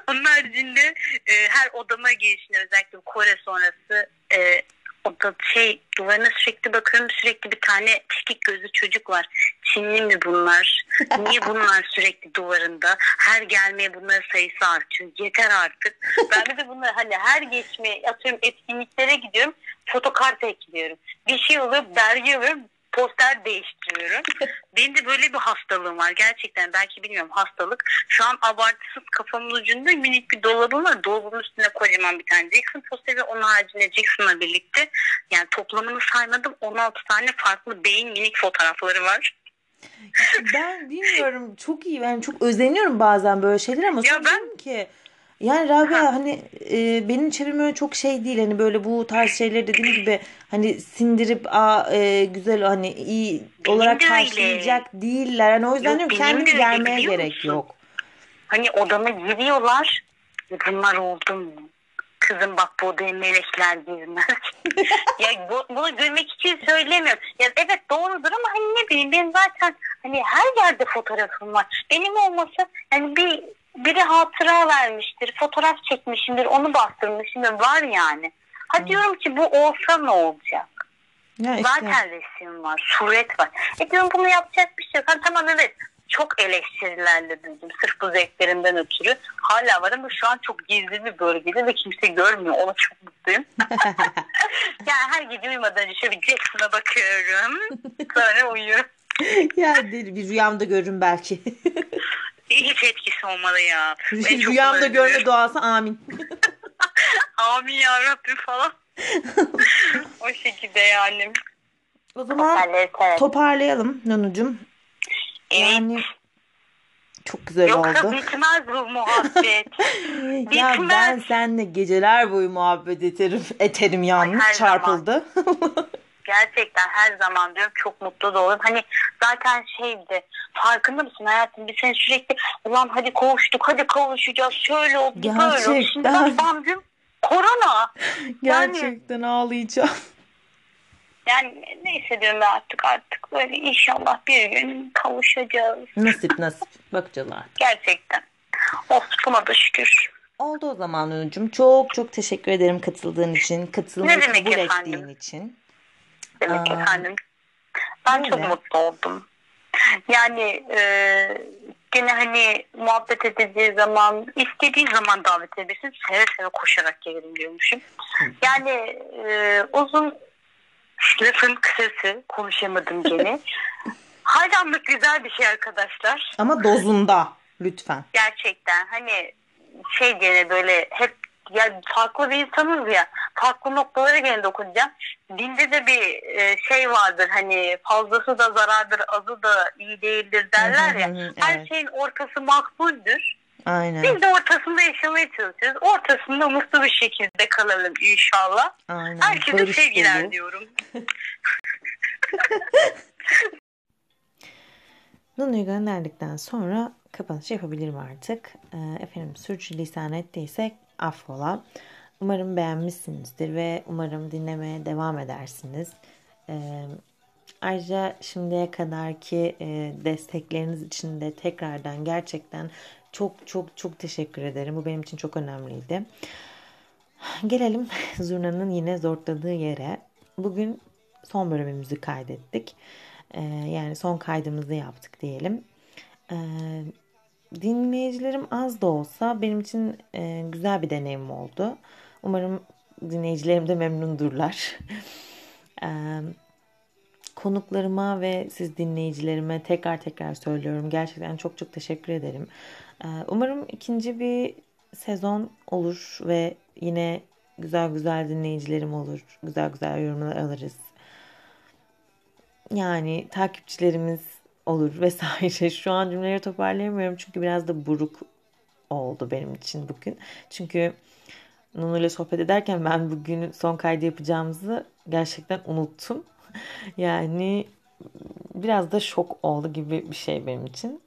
[0.09, 0.95] onun haricinde
[1.27, 4.63] e, her odama girişinde özellikle Kore sonrası e,
[5.07, 9.29] o da şey duvarına sürekli bakıyorum sürekli bir tane çekik gözlü çocuk var.
[9.63, 10.87] Çinli mi bunlar?
[11.19, 12.97] Niye bunlar sürekli duvarında?
[13.19, 15.11] Her gelmeye bunların sayısı artıyor.
[15.19, 15.97] Yeter artık.
[16.33, 19.55] Ben de bunlar hani her geçmeye atıyorum etkinliklere gidiyorum.
[19.87, 20.97] Fotokart ekliyorum.
[21.29, 22.61] Bir şey oluyor dergi alıyorum
[22.97, 24.23] poster değiştiriyorum.
[24.77, 26.11] Benim de böyle bir hastalığım var.
[26.11, 27.85] Gerçekten belki bilmiyorum hastalık.
[28.09, 31.05] Şu an abartısız kafamın ucunda minik bir dolabım var.
[31.05, 34.91] Dolabın üstüne kocaman bir tane Jackson posteri onun haricinde Jackson'la birlikte
[35.31, 39.37] yani toplamını saymadım 16 tane farklı beyin minik fotoğrafları var.
[40.55, 44.89] ben bilmiyorum çok iyi ben çok özeniyorum bazen böyle şeyler ama ya ben ki
[45.41, 49.67] yani Rabia hani e, benim çevrem öyle çok şey değil hani böyle bu tarz şeyleri
[49.67, 50.21] dediğim gibi
[50.51, 55.53] hani sindirip a e, güzel hani iyi benim olarak de karşılayacak değiller.
[55.53, 57.49] Hani o yüzden yok, diyorum kendimi germeye gerek musun?
[57.49, 57.75] yok.
[58.47, 60.03] Hani odama giriyorlar
[60.67, 61.53] bunlar oldu mu?
[62.19, 64.25] Kızım bak bu odaya melekler girmez.
[65.19, 67.23] ya bu, bunu görmek için söylemiyorum.
[67.39, 71.87] Ya evet doğrudur ama hani ne bileyim ben zaten hani her yerde fotoğrafım var.
[71.91, 73.45] Benim olmasa hani bir
[73.77, 77.53] biri hatıra vermiştir, fotoğraf çekmişimdir, onu bastırmışımdır.
[77.53, 78.33] Var yani.
[78.69, 78.87] Ha hmm.
[78.87, 80.67] diyorum ki bu olsa ne olacak?
[81.39, 81.69] Ya işte.
[81.69, 83.49] Zaten resim var, suret var.
[83.81, 85.09] E diyorum bunu yapacak bir şey yok.
[85.09, 85.75] Ha, tamam evet
[86.09, 87.69] çok eleştirilerle büyüdüm.
[87.81, 89.15] Sırf bu zevklerinden ötürü.
[89.37, 92.55] Hala var ama şu an çok gizli bir bölgede ve kimse görmüyor.
[92.55, 93.45] Ona çok mutluyum.
[94.87, 97.61] yani her gece uyumadan önce şöyle bir Jackson'a bakıyorum.
[98.15, 98.87] Sonra uyuyorum.
[99.57, 101.41] ya bir rüyamda görürüm belki.
[102.65, 103.97] Hiç etkisi olmalı ya.
[104.13, 106.01] Rüyamda görme duası amin.
[107.37, 108.73] amin ya Rabbim falan.
[110.21, 111.33] o şekilde yani.
[112.15, 112.69] O zaman
[113.19, 114.59] toparlayalım Nanucum.
[115.51, 115.71] Evet.
[115.73, 116.01] Yani
[117.25, 117.99] çok güzel Yoksa oldu.
[117.99, 119.67] Yoksa bitmez bu muhabbet.
[120.57, 120.91] ya bitmez.
[120.91, 123.43] ben seninle geceler boyu muhabbet ederim.
[123.61, 125.25] Eterim yalnız Ay, çarpıldı.
[126.27, 128.59] Gerçekten her zaman diyorum çok mutlu da olurum.
[128.63, 128.83] Hani
[129.23, 130.21] zaten şeydi
[130.53, 135.87] farkında mısın hayatım biz seni sürekli ulan hadi kavuştuk hadi kavuşacağız şöyle oldu böyle oldu.
[135.93, 136.83] Şimdi bak bamcım
[137.23, 137.93] korona.
[138.43, 139.91] Gerçekten yani, ağlayacağım.
[141.29, 145.79] Yani neyse diyorum ben artık artık böyle inşallah bir gün kavuşacağız.
[145.97, 147.57] Nasip nasip bakacağız artık.
[147.57, 148.23] Gerçekten.
[148.89, 150.11] Of buna da şükür.
[150.39, 151.49] Oldu o zaman Öncüm.
[151.49, 153.67] Çok çok teşekkür ederim katıldığın için.
[153.67, 154.95] Katılmayı kabul efendim?
[154.95, 155.57] ettiğin için.
[156.41, 157.15] Demek Aa, efendim.
[158.07, 158.31] Ben öyle.
[158.31, 159.27] çok mutlu oldum.
[160.09, 160.81] Yani e,
[161.91, 165.93] gene hani muhabbet edeceği zaman istediğin zaman davet edebilirsin.
[166.09, 167.81] Seve seve koşarak gelirim diyormuşum.
[168.43, 168.71] Yani
[169.27, 170.15] e, uzun
[171.23, 173.41] lafın kısası konuşamadım gene.
[174.23, 176.33] Hayranlık güzel bir şey arkadaşlar.
[176.39, 178.05] Ama dozunda lütfen.
[178.13, 179.33] Gerçekten hani
[179.99, 181.17] şey gene böyle hep
[181.51, 184.91] ya farklı bir insanız ya farklı noktalara gene dokunacağım.
[185.39, 190.95] Dinde de bir e, şey vardır hani fazlası da zarardır azı da iyi değildir derler
[190.95, 191.11] ya.
[191.17, 191.33] evet.
[191.37, 193.37] Her şeyin ortası makbuldür.
[193.67, 194.03] Aynen.
[194.03, 195.83] Biz de ortasında yaşamaya çalışıyoruz.
[195.83, 198.71] Ortasında mutlu bir şekilde kalalım inşallah.
[198.89, 199.21] Aynen.
[199.21, 200.33] Herkese Barış sevgiler dolu.
[200.33, 200.65] diyorum.
[205.39, 208.53] Nunu'yu gönderdikten sonra kapanış yapabilirim artık.
[208.75, 211.65] Ee, efendim sürçülisan ettiysek affola.
[212.21, 215.93] Umarım beğenmişsinizdir ve umarım dinlemeye devam edersiniz.
[216.49, 216.85] Ee,
[217.61, 222.71] ayrıca şimdiye kadarki e, destekleriniz için de tekrardan gerçekten
[223.13, 224.77] çok çok çok teşekkür ederim.
[224.77, 226.03] Bu benim için çok önemliydi.
[227.47, 227.89] Gelelim
[228.21, 230.01] Zurna'nın yine zorladığı yere.
[230.39, 230.81] Bugün
[231.25, 232.77] son bölümümüzü kaydettik.
[233.35, 235.65] Ee, yani son kaydımızı yaptık diyelim.
[236.33, 236.37] Ee,
[237.55, 241.77] dinleyicilerim az da olsa benim için e, güzel bir deneyim oldu.
[242.23, 242.61] Umarım
[243.11, 244.79] dinleyicilerim de memnundurlar.
[245.83, 245.89] e,
[247.35, 250.91] konuklarıma ve siz dinleyicilerime tekrar tekrar söylüyorum.
[250.91, 252.47] Gerçekten çok çok teşekkür ederim.
[253.05, 254.55] E, umarım ikinci bir
[254.95, 257.21] sezon olur ve yine
[257.59, 259.39] güzel güzel dinleyicilerim olur.
[259.43, 260.77] Güzel güzel yorumlar alırız.
[262.75, 264.21] Yani takipçilerimiz
[264.67, 265.71] olur vesaire.
[265.71, 268.21] Şu an cümleleri toparlayamıyorum çünkü biraz da buruk
[268.91, 270.19] oldu benim için bugün.
[270.51, 270.93] Çünkü
[271.77, 276.25] Nunu ile sohbet ederken ben bugün son kaydı yapacağımızı gerçekten unuttum.
[276.97, 277.67] Yani
[278.55, 281.01] biraz da şok oldu gibi bir şey benim için.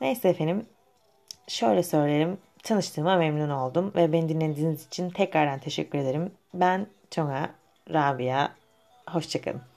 [0.00, 0.66] Neyse efendim.
[1.48, 2.38] Şöyle söyleyelim.
[2.62, 6.32] Tanıştığıma memnun oldum ve beni dinlediğiniz için tekrardan teşekkür ederim.
[6.54, 7.50] Ben Çonga
[7.90, 8.48] Rabia.
[9.10, 9.71] Hoşçakalın.